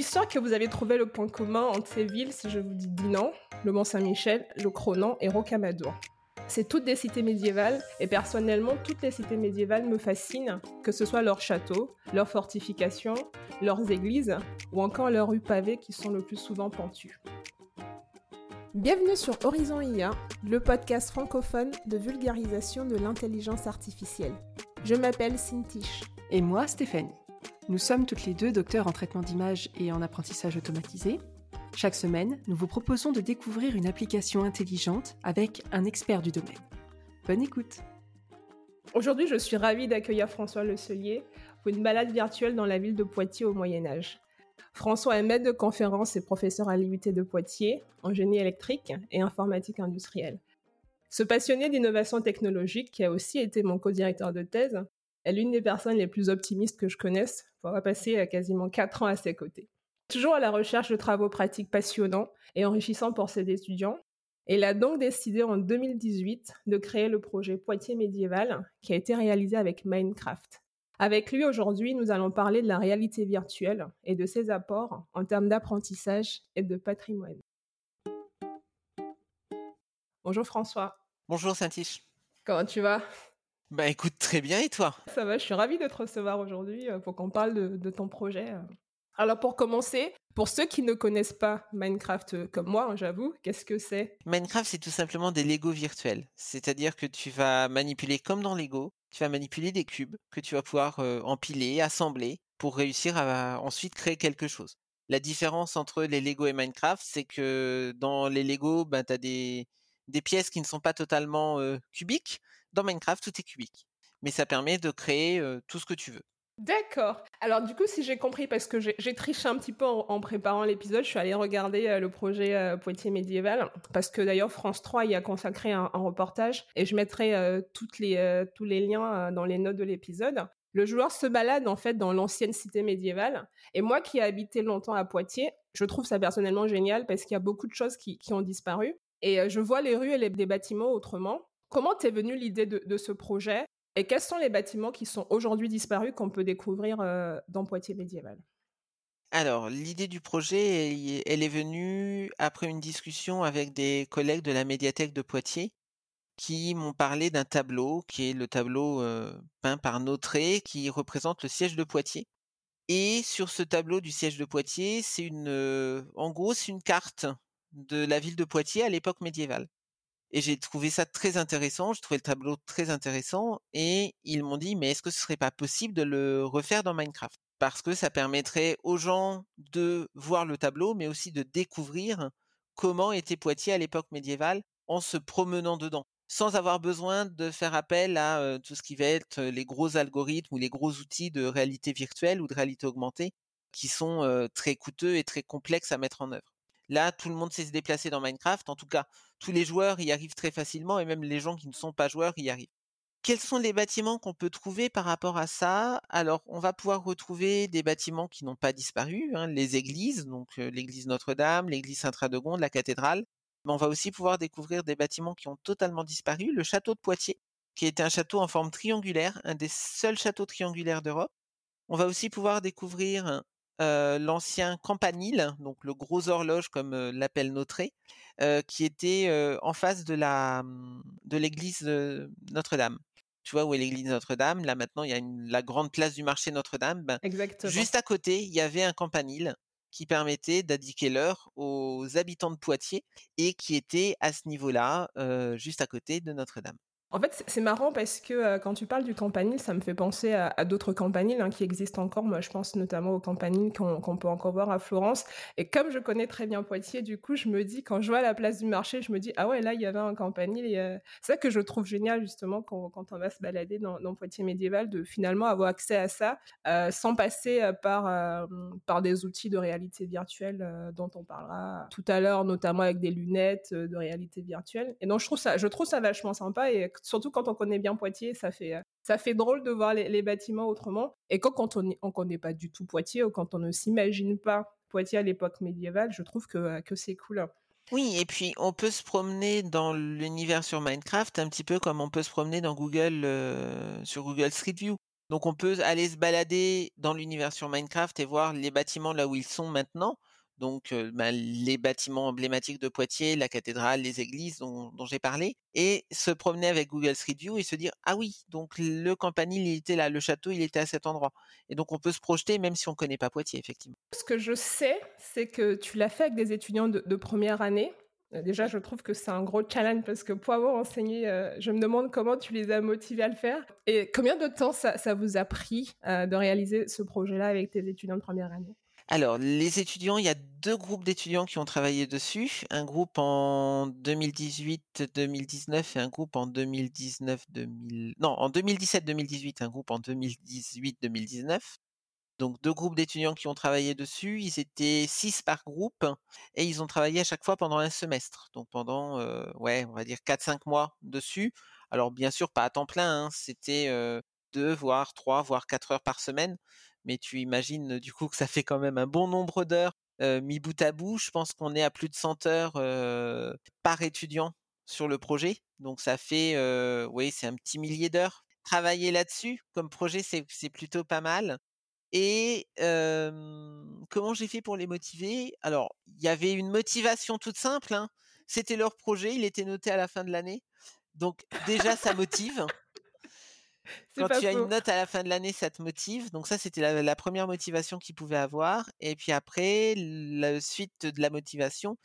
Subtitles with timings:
[0.00, 2.74] suis sûre que vous avez trouvé le point commun entre ces villes si je vous
[2.74, 3.30] dis Dinan,
[3.64, 5.94] le Mont-Saint-Michel, le Cronan et Rocamadour.
[6.48, 11.04] C'est toutes des cités médiévales et personnellement, toutes les cités médiévales me fascinent, que ce
[11.04, 13.14] soit leurs châteaux, leurs fortifications,
[13.62, 14.36] leurs églises
[14.72, 17.20] ou encore leurs rues pavées qui sont le plus souvent pentues.
[18.74, 20.10] Bienvenue sur Horizon IA,
[20.44, 24.34] le podcast francophone de vulgarisation de l'intelligence artificielle.
[24.82, 26.02] Je m'appelle Cintiche.
[26.32, 27.14] Et moi, Stéphanie.
[27.70, 31.18] Nous sommes toutes les deux docteurs en traitement d'image et en apprentissage automatisé.
[31.74, 36.58] Chaque semaine, nous vous proposons de découvrir une application intelligente avec un expert du domaine.
[37.26, 37.78] Bonne écoute
[38.92, 41.24] Aujourd'hui, je suis ravie d'accueillir François Le Cellier
[41.62, 44.20] pour une balade virtuelle dans la ville de Poitiers au Moyen Âge.
[44.74, 49.22] François est maître de conférences et professeur à l'IUT de Poitiers en génie électrique et
[49.22, 50.38] informatique industrielle.
[51.08, 54.84] Ce passionné d'innovation technologique, qui a aussi été mon co-directeur de thèse,
[55.32, 59.06] l'une des personnes les plus optimistes que je connaisse pour avoir passé quasiment quatre ans
[59.06, 59.68] à ses côtés.
[60.08, 63.98] Toujours à la recherche de travaux pratiques passionnants et enrichissants pour ses étudiants,
[64.46, 69.14] il a donc décidé en 2018 de créer le projet Poitiers médiéval qui a été
[69.14, 70.62] réalisé avec Minecraft.
[70.98, 75.24] Avec lui aujourd'hui, nous allons parler de la réalité virtuelle et de ses apports en
[75.24, 77.40] termes d'apprentissage et de patrimoine.
[80.22, 80.96] Bonjour François.
[81.28, 82.06] Bonjour Saint-Tiche.
[82.44, 83.02] Comment tu vas?
[83.70, 84.94] Bah écoute, très bien, et toi?
[85.14, 88.08] Ça va, je suis ravie de te recevoir aujourd'hui euh, pour qu'on parle de, ton
[88.08, 88.52] projet.
[88.52, 88.60] Euh.
[89.16, 93.32] Alors pour commencer, pour ceux qui ne connaissent pas Minecraft euh, comme moi, hein, j'avoue,
[93.42, 94.18] qu'est-ce que c'est?
[94.26, 96.28] Minecraft, c'est tout simplement des Lego virtuels.
[96.36, 100.54] C'est-à-dire que tu vas manipuler comme dans Lego, tu vas manipuler des cubes que tu
[100.54, 104.74] vas pouvoir empiler, assembler pour réussir à, ensuite créer quelque chose.
[105.08, 109.18] La différence entre les Lego et Minecraft, c'est que dans les Lego, bah, tu as
[109.18, 109.66] des,
[110.08, 111.58] des pièces qui ne sont pas totalement
[111.92, 112.40] cubiques,
[112.72, 113.86] dans Minecraft, tout est cubique.
[114.22, 116.24] Mais ça permet de créer tout ce que tu veux.
[116.58, 117.24] D'accord.
[117.40, 120.62] Alors du coup, si j'ai compris, parce que j'ai triché un petit peu en, préparant
[120.62, 125.16] l'épisode, je suis allée regarder le projet Poitiers médiéval, parce que d'ailleurs France 3 y
[125.16, 127.32] a consacré un, reportage, et je mettrai
[127.98, 130.46] les, tous les liens dans les notes de l'épisode.
[130.72, 134.62] Le joueur se balade en fait dans l'ancienne cité médiévale, et moi qui ai habité
[134.62, 137.96] longtemps à Poitiers, je trouve ça personnellement génial parce qu'il y a beaucoup de choses
[137.96, 141.48] qui ont disparu, et je vois les rues et les, bâtiments autrement.
[141.70, 143.64] Comment t'es venue l'idée de, ce projet
[143.96, 147.94] et quels sont les bâtiments qui sont aujourd'hui disparus qu'on peut découvrir euh, dans Poitiers
[147.94, 148.38] médiéval
[149.36, 154.64] alors, l'idée du projet, elle, est venue après une discussion avec des collègues de la
[154.64, 155.72] médiathèque de Poitiers
[156.36, 161.42] qui m'ont parlé d'un tableau qui est le tableau euh, peint par Nautré qui représente
[161.42, 162.28] le siège de Poitiers.
[162.86, 166.82] Et sur ce tableau du siège de Poitiers, c'est une, euh, en gros, c'est une
[166.82, 167.26] carte
[167.74, 169.68] de la ville de Poitiers à l'époque médiévale.
[170.32, 174.56] Et j'ai trouvé ça très intéressant, j'ai trouvé le tableau très intéressant, et ils m'ont
[174.56, 177.38] dit, mais est-ce que ce serait pas possible de le refaire dans Minecraft?
[177.60, 182.30] Parce que ça permettrait aux gens de voir le tableau, mais aussi de découvrir
[182.74, 187.74] comment était Poitiers à l'époque médiévale en se promenant dedans, sans avoir besoin de faire
[187.74, 191.44] appel à tout ce qui va être les gros algorithmes ou les gros outils de
[191.44, 193.32] réalité virtuelle ou de réalité augmentée,
[193.72, 196.53] qui sont très coûteux et très complexes à mettre en œuvre.
[196.88, 198.68] Là, tout le monde sait se déplacer dans Minecraft.
[198.68, 199.06] En tout cas,
[199.38, 202.08] tous les joueurs y arrivent très facilement et même les gens qui ne sont pas
[202.08, 202.68] joueurs y arrivent.
[203.22, 206.00] Quels sont les bâtiments qu'on peut trouver par rapport à ça?
[206.10, 210.56] Alors, on va pouvoir retrouver des bâtiments qui n'ont pas disparu, hein, les églises, donc
[210.58, 213.24] l'église Notre-Dame, l'église Saint-Radegonde, la cathédrale.
[213.64, 217.00] Mais on va aussi pouvoir découvrir des bâtiments qui ont totalement disparu, le château de
[217.00, 217.40] Poitiers,
[217.74, 221.32] qui était un château en forme triangulaire, un des seuls châteaux triangulaires d'Europe.
[221.88, 223.42] On va aussi pouvoir découvrir
[223.80, 227.92] euh, l'ancien campanile, donc le gros horloge comme euh, l'appelle Notré,
[228.40, 229.28] euh, qui était
[229.62, 230.62] en face de la
[231.24, 231.82] de l'église
[232.52, 232.98] Notre-Dame.
[233.42, 234.64] Tu vois où est l'église Notre-Dame?
[234.64, 237.02] Là maintenant, il y a la grande place du marché Notre-Dame.
[237.02, 237.70] Ben, Exactement.
[237.70, 239.54] Juste à côté, il y avait un campanile
[239.90, 243.04] qui permettait d'indiquer l'heure aux habitants de Poitiers
[243.38, 245.08] et qui était à ce niveau-là,
[245.56, 246.76] juste à côté de Notre-Dame.
[247.14, 249.94] En fait, c'est marrant parce que euh, quand tu parles du campanile, ça me fait
[249.94, 252.24] penser à, d'autres campaniles hein, qui existent encore.
[252.24, 255.24] Moi, je pense notamment aux campaniles qu'on peut encore voir à Florence.
[255.56, 258.20] Et comme je connais très bien Poitiers, du coup, je me dis, quand je vois
[258.20, 260.76] la place du marché, je me dis, ah ouais, là, il y avait un campanile.
[260.76, 264.16] Euh, c'est ça que je trouve génial, justement, quand, on va se balader dans, dans,
[264.16, 268.48] Poitiers médiéval, de finalement avoir accès à ça euh, sans passer par,
[268.86, 273.12] par des outils de réalité virtuelle dont on parlera tout à l'heure, notamment avec des
[273.12, 274.96] lunettes de réalité virtuelle.
[275.00, 276.72] Et donc, je trouve ça, je trouve ça vachement sympa.
[276.72, 279.94] Et surtout quand on connaît bien Poitiers, ça fait, euh, ça fait drôle de voir
[279.94, 281.14] les, bâtiments autrement.
[281.30, 284.38] Et quand, quand on ne connaît pas du tout Poitiers ou quand on ne s'imagine
[284.38, 287.46] pas Poitiers à l'époque médiévale, je trouve que, euh, que c'est cool.
[287.92, 292.00] Oui, et puis on peut se promener dans l'univers sur Minecraft un petit peu comme
[292.00, 294.96] on peut se promener dans Google euh, sur Google Street View.
[295.28, 299.28] Donc on peut aller se balader dans l'univers sur Minecraft et voir les bâtiments là
[299.28, 300.18] où ils sont maintenant.
[300.58, 306.04] Donc bah, les bâtiments emblématiques de Poitiers, la cathédrale, les églises dont, j'ai parlé, et
[306.12, 309.76] se promener avec Google Street View et se dire ah oui donc le campanile il
[309.76, 311.32] était là, le château il était à cet endroit.
[311.68, 313.96] Et donc on peut se projeter même si on connaît pas Poitiers effectivement.
[314.14, 317.92] Ce que je sais c'est que tu l'as fait avec des étudiants de première année
[318.42, 321.24] déjà, je trouve que c'est un gros challenge parce que pour avoir enseigné,
[321.58, 323.64] je me demande comment tu les as motivés à le faire.
[323.86, 328.16] Et combien de temps ça, vous a pris de réaliser ce projet-là avec tes étudiants
[328.16, 328.74] de première année?
[329.08, 332.64] Alors, les étudiants, il y a deux groupes d'étudiants qui ont travaillé dessus.
[332.70, 338.14] Un groupe en 2018-2019 et un groupe en 2019-2000...
[338.18, 341.60] Non, en 2017-2018, un groupe en 2018-2019
[342.38, 344.40] donc deux groupes d'étudiants qui ont travaillé dessus.
[344.40, 346.04] Ils étaient six par groupe
[346.56, 348.50] et ils ont travaillé à chaque fois pendant un semestre.
[348.54, 349.20] Donc pendant,
[349.56, 351.52] ouais, on va dire quatre cinq mois dessus.
[351.90, 353.88] Alors bien sûr pas à temps plein, hein, c'était
[354.52, 356.56] deux voire trois voire quatre heures par semaine.
[357.04, 360.60] Mais tu imagines du coup que ça fait quand même un bon nombre d'heures mis
[360.60, 361.18] bout à bout.
[361.18, 362.72] Je pense qu'on est à plus de 100 heures
[363.82, 364.52] par étudiant
[364.86, 365.58] sur le projet.
[365.78, 366.56] Donc ça fait,
[367.06, 368.44] oui, c'est un petit millier d'heures.
[368.62, 371.58] Travailler là-dessus comme projet, c'est plutôt pas mal.
[372.12, 375.52] Et comment j'ai fait pour les motiver?
[375.60, 377.92] Alors, il y avait une motivation toute simple.
[377.92, 378.08] Hein.
[378.46, 380.62] C'était leur projet, il était noté à la fin de l'année.
[381.14, 382.64] Donc déjà, ça motive.
[384.16, 386.30] Quand tu as une note à la fin de l'année, ça te motive.
[386.30, 388.88] Donc ça, c'était la, première motivation qu'ils pouvaient avoir.
[389.00, 391.98] Et puis après, la suite de la motivation,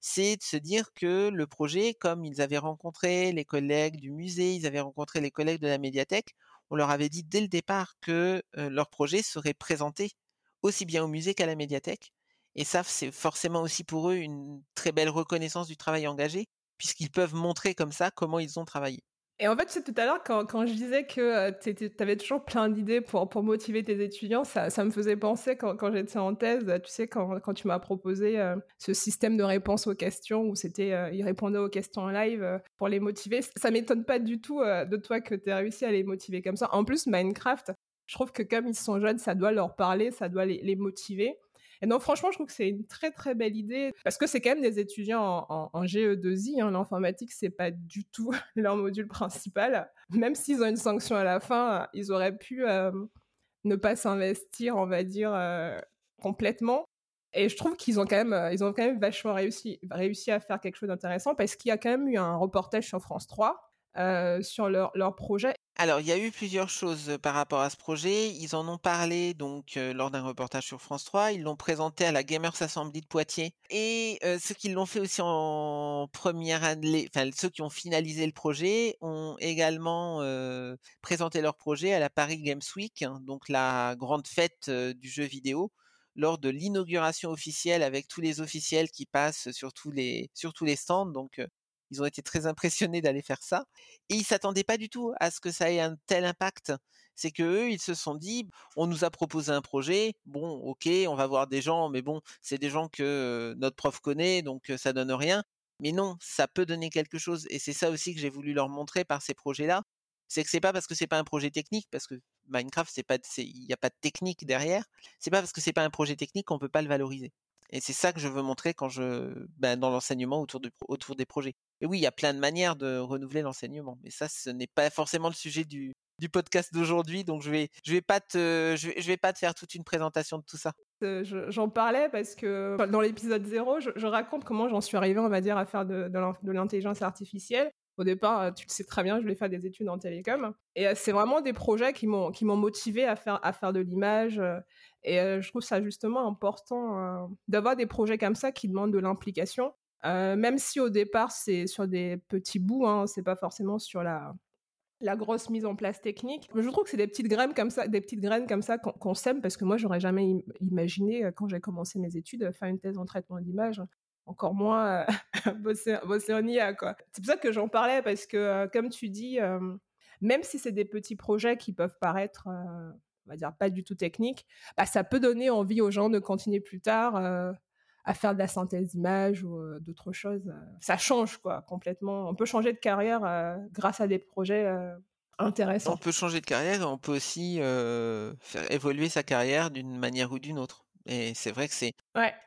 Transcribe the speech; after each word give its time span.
c'est 0.00 0.36
de 0.36 0.42
se 0.42 0.56
dire 0.56 0.92
que 0.94 1.30
le 1.32 1.46
projet, 1.46 1.94
comme 1.94 2.24
ils 2.24 2.40
avaient 2.40 2.58
rencontré 2.58 3.32
les 3.32 3.44
collègues 3.44 3.96
du 3.96 4.10
musée, 4.10 4.54
ils 4.54 4.66
avaient 4.66 4.80
rencontré 4.80 5.20
les 5.20 5.30
collègues 5.30 5.60
de 5.60 5.68
la 5.68 5.78
médiathèque, 5.78 6.34
on 6.70 6.76
leur 6.76 6.90
avait 6.90 7.08
dit 7.08 7.22
dès 7.22 7.40
le 7.40 7.48
départ 7.48 7.94
que 8.00 8.42
leur 8.54 8.88
projet 8.88 9.22
serait 9.22 9.54
présenté 9.54 10.12
aussi 10.62 10.86
bien 10.86 11.04
au 11.04 11.08
musée 11.08 11.34
qu'à 11.34 11.46
la 11.46 11.54
médiathèque. 11.56 12.12
Et 12.54 12.64
ça, 12.64 12.82
c'est 12.82 13.10
forcément 13.10 13.62
aussi 13.62 13.84
pour 13.84 14.10
eux 14.10 14.16
une 14.16 14.62
très 14.74 14.92
belle 14.92 15.08
reconnaissance 15.08 15.66
du 15.66 15.76
travail 15.76 16.06
engagé, 16.06 16.48
puisqu'ils 16.78 17.10
peuvent 17.10 17.34
montrer 17.34 17.74
comme 17.74 17.92
ça 17.92 18.10
comment 18.10 18.38
ils 18.38 18.58
ont 18.58 18.64
travaillé. 18.64 19.02
Et 19.38 19.48
en 19.48 19.56
fait, 19.56 19.68
c'est 19.70 19.82
tout 19.82 19.98
à 20.00 20.04
l'heure, 20.04 20.22
quand, 20.24 20.44
quand, 20.46 20.66
je 20.66 20.72
disais 20.72 21.04
que 21.04 21.20
euh, 21.20 21.50
tu 21.60 21.90
avais 21.98 22.16
toujours 22.16 22.44
plein 22.44 22.68
d'idées 22.68 23.00
pour, 23.00 23.28
pour 23.28 23.42
motiver 23.42 23.82
tes 23.82 24.00
étudiants, 24.02 24.44
ça, 24.44 24.84
me 24.84 24.90
faisait 24.90 25.16
penser 25.16 25.56
quand, 25.56 25.74
quand 25.76 25.92
j'étais 25.92 26.18
en 26.18 26.34
thèse, 26.34 26.64
tu 26.64 26.90
sais, 26.90 27.08
quand, 27.08 27.40
quand 27.40 27.54
tu 27.54 27.66
m'as 27.66 27.80
proposé 27.80 28.38
euh, 28.38 28.54
ce 28.78 28.94
système 28.94 29.36
de 29.36 29.42
réponse 29.42 29.86
aux 29.86 29.94
questions 29.94 30.42
où 30.42 30.54
c'était, 30.54 30.92
euh, 30.92 31.10
ils 31.10 31.24
répondaient 31.24 31.58
aux 31.58 31.68
questions 31.68 32.02
en 32.02 32.10
live 32.10 32.60
pour 32.76 32.88
les 32.88 33.00
motiver. 33.00 33.40
Ça 33.56 33.70
m'étonne 33.70 34.04
pas 34.04 34.18
du 34.18 34.40
tout 34.40 34.60
de 34.60 34.96
toi 34.96 35.20
que 35.20 35.34
tu 35.34 35.50
aies 35.50 35.54
réussi 35.54 35.84
à 35.84 35.90
les 35.90 36.04
motiver 36.04 36.40
comme 36.42 36.56
ça. 36.56 36.68
En 36.72 36.84
plus, 36.84 37.06
Minecraft, 37.06 37.72
je 38.06 38.14
trouve 38.14 38.32
que 38.32 38.42
comme 38.42 38.68
ils 38.68 38.74
sont 38.74 39.00
jeunes, 39.00 39.18
ça 39.18 39.34
doit 39.34 39.52
leur 39.52 39.74
parler, 39.74 40.10
ça 40.10 40.28
doit 40.28 40.44
les, 40.44 40.60
les 40.62 40.76
motiver. 40.76 41.36
Et 41.82 41.88
donc, 41.88 42.00
franchement, 42.00 42.30
je 42.30 42.36
trouve 42.36 42.46
que 42.46 42.52
c'est 42.52 42.68
une 42.68 42.86
très, 42.86 43.10
très 43.10 43.34
belle 43.34 43.56
idée 43.56 43.92
parce 44.04 44.16
que 44.16 44.28
c'est 44.28 44.40
quand 44.40 44.50
même 44.50 44.62
des 44.62 44.78
étudiants 44.78 45.46
en, 45.48 45.84
GE2I. 45.84 46.62
Hein, 46.62 46.70
L'informatique, 46.70 47.32
c'est 47.32 47.50
pas 47.50 47.72
du 47.72 48.04
tout 48.04 48.32
leur 48.54 48.76
module 48.76 49.08
principal. 49.08 49.90
Même 50.10 50.36
s'ils 50.36 50.62
ont 50.62 50.68
une 50.68 50.76
sanction 50.76 51.16
à 51.16 51.24
la 51.24 51.40
fin, 51.40 51.88
ils 51.92 52.12
auraient 52.12 52.36
pu 52.36 52.64
euh, 52.64 52.92
ne 53.64 53.74
pas 53.74 53.96
s'investir, 53.96 54.76
on 54.76 54.86
va 54.86 55.02
dire, 55.02 55.32
euh, 55.34 55.76
complètement. 56.20 56.84
Et 57.34 57.48
je 57.48 57.56
trouve 57.56 57.76
qu'ils 57.76 57.98
ont 57.98 58.06
quand 58.06 58.16
même, 58.16 58.32
euh, 58.32 58.52
ils 58.52 58.62
ont 58.62 58.72
quand 58.72 58.84
même 58.84 59.00
vachement 59.00 59.34
réussi, 59.34 59.80
à 60.30 60.38
faire 60.38 60.60
quelque 60.60 60.76
chose 60.76 60.88
d'intéressant 60.88 61.34
parce 61.34 61.56
qu'il 61.56 61.70
y 61.70 61.72
a 61.72 61.78
quand 61.78 61.90
même 61.90 62.06
eu 62.06 62.16
un 62.16 62.36
reportage 62.36 62.86
sur 62.86 63.00
France 63.00 63.26
3 63.26 63.60
sur 64.42 64.68
leur, 64.68 65.16
projet. 65.16 65.54
Alors, 65.76 66.00
il 66.00 66.06
y 66.06 66.12
a 66.12 66.18
eu 66.18 66.30
plusieurs 66.30 66.68
choses 66.68 67.18
par 67.22 67.34
rapport 67.34 67.60
à 67.60 67.70
ce 67.70 67.76
projet. 67.76 68.30
Ils 68.30 68.54
en 68.54 68.68
ont 68.68 68.78
parlé 68.78 69.34
donc 69.34 69.74
lors 69.76 70.10
d'un 70.10 70.22
reportage 70.22 70.66
sur 70.66 70.80
France 70.80 71.04
3. 71.04 71.32
Ils 71.32 71.42
l'ont 71.42 71.56
présenté 71.56 72.04
à 72.04 72.12
la 72.12 72.22
Gamers 72.22 72.60
Assembly 72.62 73.00
de 73.00 73.06
Poitiers. 73.06 73.54
Et 73.70 74.18
ceux 74.38 74.54
qui 74.54 74.68
l'ont 74.68 74.86
fait 74.86 75.00
aussi 75.00 75.20
en 75.22 76.08
première 76.12 76.62
année, 76.62 77.08
enfin 77.14 77.28
ceux 77.34 77.48
qui 77.48 77.62
ont 77.62 77.70
finalisé 77.70 78.26
le 78.26 78.32
projet, 78.32 78.96
ont 79.00 79.36
également 79.40 80.22
présenté 81.00 81.40
leur 81.40 81.56
projet 81.56 81.94
à 81.94 81.98
la 81.98 82.10
Paris 82.10 82.40
Games 82.42 82.60
Week, 82.76 83.02
hein, 83.02 83.20
donc 83.22 83.48
la 83.48 83.96
grande 83.98 84.28
fête 84.28 84.70
du 84.70 85.08
jeu 85.08 85.24
vidéo 85.24 85.72
lors 86.14 86.36
de 86.38 86.50
l'inauguration 86.50 87.30
officielle 87.30 87.82
avec 87.82 88.06
tous 88.06 88.20
les 88.20 88.40
officiels 88.42 88.90
qui 88.90 89.06
passent 89.06 89.50
sur 89.52 89.72
tous 89.72 89.90
les 89.90 90.30
sur 90.34 90.52
tous 90.52 90.66
les 90.66 90.76
stands. 90.76 91.06
Donc 91.06 91.40
ils 91.92 92.02
ont 92.02 92.06
été 92.06 92.22
très 92.22 92.46
impressionnés 92.46 93.02
d'aller 93.02 93.22
faire 93.22 93.42
ça. 93.42 93.66
Et 94.08 94.14
ils 94.16 94.24
s'attendaient 94.24 94.64
pas 94.64 94.78
du 94.78 94.88
tout 94.88 95.12
à 95.20 95.30
ce 95.30 95.40
que 95.40 95.52
ça 95.52 95.70
ait 95.70 95.80
un 95.80 95.96
tel 96.06 96.24
impact. 96.24 96.72
C'est 97.14 97.30
que 97.30 97.42
eux, 97.42 97.70
ils 97.70 97.80
se 97.80 97.94
sont 97.94 98.14
dit, 98.14 98.48
on 98.76 98.86
nous 98.86 99.04
a 99.04 99.10
proposé 99.10 99.52
un 99.52 99.60
projet, 99.60 100.14
bon, 100.24 100.48
ok, 100.48 100.88
on 101.06 101.14
va 101.14 101.26
voir 101.26 101.46
des 101.46 101.60
gens, 101.62 101.90
mais 101.90 102.02
bon, 102.02 102.22
c'est 102.40 102.58
des 102.58 102.70
gens 102.70 102.88
que 102.88 103.54
notre 103.58 103.76
prof 103.76 104.00
connaît, 104.00 104.42
donc 104.42 104.72
ça 104.78 104.92
donne 104.94 105.12
rien. 105.12 105.44
Mais 105.80 105.92
non, 105.92 106.16
ça 106.20 106.48
peut 106.48 106.64
donner 106.66 106.90
quelque 106.90 107.18
chose. 107.18 107.46
Et 107.50 107.58
c'est 107.58 107.72
ça 107.74 107.90
aussi 107.90 108.14
que 108.14 108.20
j'ai 108.20 108.30
voulu 108.30 108.54
leur 108.54 108.68
montrer 108.68 109.04
par 109.04 109.20
ces 109.22 109.34
projets-là. 109.34 109.82
C'est 110.28 110.44
que 110.44 110.50
c'est 110.50 110.60
pas 110.60 110.72
parce 110.72 110.86
que 110.86 110.94
c'est 110.94 111.06
pas 111.06 111.18
un 111.18 111.24
projet 111.24 111.50
technique, 111.50 111.88
parce 111.90 112.06
que 112.06 112.14
Minecraft, 112.48 112.90
c'est 112.92 113.02
pas, 113.02 113.18
il 113.36 113.66
n'y 113.66 113.72
a 113.74 113.76
pas 113.76 113.90
de 113.90 113.96
technique 114.00 114.46
derrière. 114.46 114.84
C'est 115.18 115.30
pas 115.30 115.40
parce 115.40 115.52
que 115.52 115.60
c'est 115.60 115.74
pas 115.74 115.84
un 115.84 115.90
projet 115.90 116.16
technique 116.16 116.46
qu'on 116.46 116.58
peut 116.58 116.70
pas 116.70 116.82
le 116.82 116.88
valoriser. 116.88 117.32
Et 117.72 117.80
c'est 117.80 117.94
ça 117.94 118.12
que 118.12 118.20
je 118.20 118.28
veux 118.28 118.42
montrer 118.42 118.74
quand 118.74 118.90
je, 118.90 119.32
ben, 119.56 119.78
dans 119.78 119.90
l'enseignement 119.90 120.40
autour, 120.40 120.60
autour 120.88 121.16
des 121.16 121.24
projets. 121.24 121.54
Et 121.80 121.86
oui, 121.86 121.98
il 121.98 122.02
y 122.02 122.06
a 122.06 122.12
plein 122.12 122.34
de 122.34 122.38
manières 122.38 122.76
de 122.76 122.98
renouveler 122.98 123.42
l'enseignement, 123.42 123.98
mais 124.02 124.10
ça, 124.10 124.28
ce 124.28 124.50
n'est 124.50 124.66
pas 124.66 124.90
forcément 124.90 125.28
le 125.28 125.34
sujet 125.34 125.64
du, 125.64 125.94
du 126.18 126.28
podcast 126.28 126.72
d'aujourd'hui, 126.72 127.24
donc 127.24 127.42
je 127.42 127.50
vais, 127.50 127.68
je 127.84 127.92
vais 127.92 128.02
pas 128.02 128.20
te, 128.20 128.74
je 128.76 128.88
vais, 128.88 129.00
je 129.00 129.06
vais 129.06 129.16
pas 129.16 129.32
te 129.32 129.38
faire 129.38 129.54
toute 129.54 129.74
une 129.74 129.84
présentation 129.84 130.38
de 130.38 130.44
tout 130.44 130.58
ça. 130.58 130.72
Euh, 131.02 131.24
j'en 131.48 131.68
parlais 131.68 132.08
parce 132.10 132.34
que 132.34 132.76
dans 132.86 133.00
l'épisode 133.00 133.44
0, 133.44 133.80
je, 133.80 134.06
raconte 134.06 134.44
comment 134.44 134.68
j'en 134.68 134.80
suis 134.80 134.96
arrivée, 134.96 135.18
on 135.18 135.28
va 135.28 135.40
dire, 135.40 135.56
à 135.56 135.64
faire 135.64 135.84
de, 135.84 136.08
de 136.08 136.52
l'intelligence 136.52 137.02
artificielle. 137.02 137.72
Au 137.98 138.04
départ, 138.04 138.40
euh, 138.40 138.50
tu 138.52 138.66
le 138.66 138.72
sais 138.72 138.84
très 138.84 139.02
bien, 139.02 139.16
je 139.18 139.22
voulais 139.22 139.34
faire 139.34 139.50
des 139.50 139.66
études 139.66 139.88
en 139.88 139.98
télécom. 139.98 140.54
Et 140.76 140.86
euh, 140.88 140.92
c'est 140.96 141.12
vraiment 141.12 141.40
des 141.40 141.52
projets 141.52 141.92
qui 141.92 142.06
m'ont 142.06 142.30
qui 142.30 142.44
m'ont 142.44 142.56
motivé 142.56 143.04
à 143.04 143.16
faire 143.16 143.38
à 143.42 143.52
faire 143.52 143.72
de 143.72 143.80
l'image. 143.80 144.40
Et 145.04 145.16
je 145.16 145.48
trouve 145.48 145.62
ça 145.62 145.82
justement 145.82 146.26
important 146.28 147.28
d'avoir 147.48 147.76
des 147.76 147.86
projets 147.86 148.18
comme 148.18 148.36
ça 148.36 148.52
qui 148.52 148.68
demandent 148.68 148.92
de 148.92 148.98
l'implication. 148.98 149.74
même 150.04 150.58
si 150.58 150.80
au 150.80 150.90
départ 150.90 151.32
c'est 151.32 151.66
sur 151.66 151.88
des 151.88 152.18
petits 152.28 152.60
bouts, 152.60 152.86
hein, 152.86 153.06
c'est 153.06 153.22
pas 153.22 153.36
forcément 153.36 153.78
sur 153.78 154.02
la 154.02 154.34
la 155.00 155.16
grosse 155.16 155.50
mise 155.50 155.64
en 155.66 155.74
place 155.74 156.00
technique. 156.00 156.48
Je 156.54 156.68
trouve 156.68 156.84
que 156.84 156.90
c'est 156.90 156.96
des 156.96 157.08
petites 157.08 157.26
graines 157.26 157.54
comme 157.54 157.70
ça, 157.70 157.88
des 157.88 158.00
petites 158.00 158.20
graines 158.20 158.46
comme 158.46 158.62
ça 158.62 158.78
qu'on 158.78 159.14
sème 159.14 159.40
parce 159.40 159.56
que 159.56 159.64
moi 159.64 159.76
j'aurais 159.76 159.98
jamais 159.98 160.44
imaginé 160.60 161.28
quand 161.34 161.48
j'ai 161.48 161.58
commencé 161.58 161.98
mes 161.98 162.16
études 162.16 162.52
faire 162.52 162.68
une 162.68 162.78
thèse 162.78 162.98
en 162.98 163.04
traitement 163.04 163.40
d'image 163.40 163.82
encore 164.26 164.54
moins 164.54 165.04
bosser, 165.56 165.98
bosser, 166.06 166.34
en 166.34 166.46
IA. 166.46 166.74
Quoi. 166.74 166.96
C'est 167.12 167.22
pour 167.22 167.32
ça 167.32 167.38
que 167.38 167.52
j'en 167.52 167.68
parlais, 167.68 168.02
parce 168.02 168.26
que, 168.26 168.66
comme 168.72 168.88
tu 168.88 169.08
dis, 169.08 169.38
même 170.20 170.42
si 170.42 170.58
c'est 170.58 170.72
des 170.72 170.84
petits 170.84 171.16
projets 171.16 171.56
qui 171.56 171.72
peuvent 171.72 171.96
paraître, 172.00 172.46
on 172.46 173.30
va 173.30 173.36
dire, 173.36 173.52
pas 173.58 173.70
du 173.70 173.84
tout 173.84 173.94
techniques, 173.94 174.46
bah, 174.76 174.86
ça 174.86 175.04
peut 175.04 175.20
donner 175.20 175.50
envie 175.50 175.80
aux 175.80 175.90
gens 175.90 176.10
de 176.10 176.18
continuer 176.18 176.60
plus 176.60 176.80
tard 176.80 177.16
à 178.04 178.14
faire 178.14 178.34
de 178.34 178.38
la 178.38 178.48
synthèse 178.48 178.88
d'image 178.88 179.44
ou 179.44 179.60
d'autres 179.80 180.12
choses. 180.12 180.52
Ça 180.80 180.96
change, 180.96 181.38
quoi, 181.38 181.62
complètement. 181.62 182.28
On 182.28 182.34
peut 182.34 182.46
changer 182.46 182.72
de 182.72 182.78
carrière 182.78 183.58
grâce 183.72 184.00
à 184.00 184.06
des 184.06 184.18
projets 184.18 184.68
intéressants. 185.38 185.94
On 185.94 185.96
peut 185.96 186.12
changer 186.12 186.40
de 186.40 186.46
carrière 186.46 186.82
et 186.82 186.84
on 186.84 186.98
peut 186.98 187.16
aussi 187.16 187.58
faire 187.58 188.70
évoluer 188.70 189.08
sa 189.08 189.22
carrière 189.22 189.70
d'une 189.70 189.98
manière 189.98 190.32
ou 190.32 190.38
d'une 190.38 190.58
autre. 190.58 190.84
Et 191.06 191.34
c'est 191.34 191.52
vrai 191.52 191.68
que 191.68 191.74
c'est. 191.74 191.92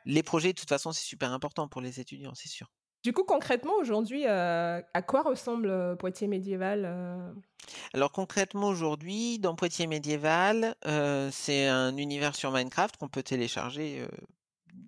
Les 0.04 0.22
projets, 0.22 0.52
de 0.52 0.58
toute 0.58 0.68
façon, 0.68 0.92
c'est 0.92 1.04
super 1.04 1.32
important 1.32 1.68
pour 1.68 1.80
les 1.80 2.00
étudiants, 2.00 2.34
c'est 2.34 2.48
sûr. 2.48 2.68
Du 3.02 3.12
coup, 3.12 3.24
concrètement, 3.24 3.74
aujourd'hui, 3.80 4.26
à 4.26 5.02
quoi 5.06 5.22
ressemble 5.22 5.96
Poitiers 5.98 6.26
médiéval 6.26 7.34
Alors 7.94 8.10
concrètement, 8.10 8.68
aujourd'hui, 8.68 9.38
dans 9.38 9.54
Poitiers 9.54 9.86
médiéval, 9.86 10.74
c'est 11.30 11.66
un 11.66 11.96
univers 11.96 12.34
sur 12.34 12.50
Minecraft 12.50 12.96
qu'on 12.96 13.08
peut 13.08 13.22
télécharger 13.22 14.04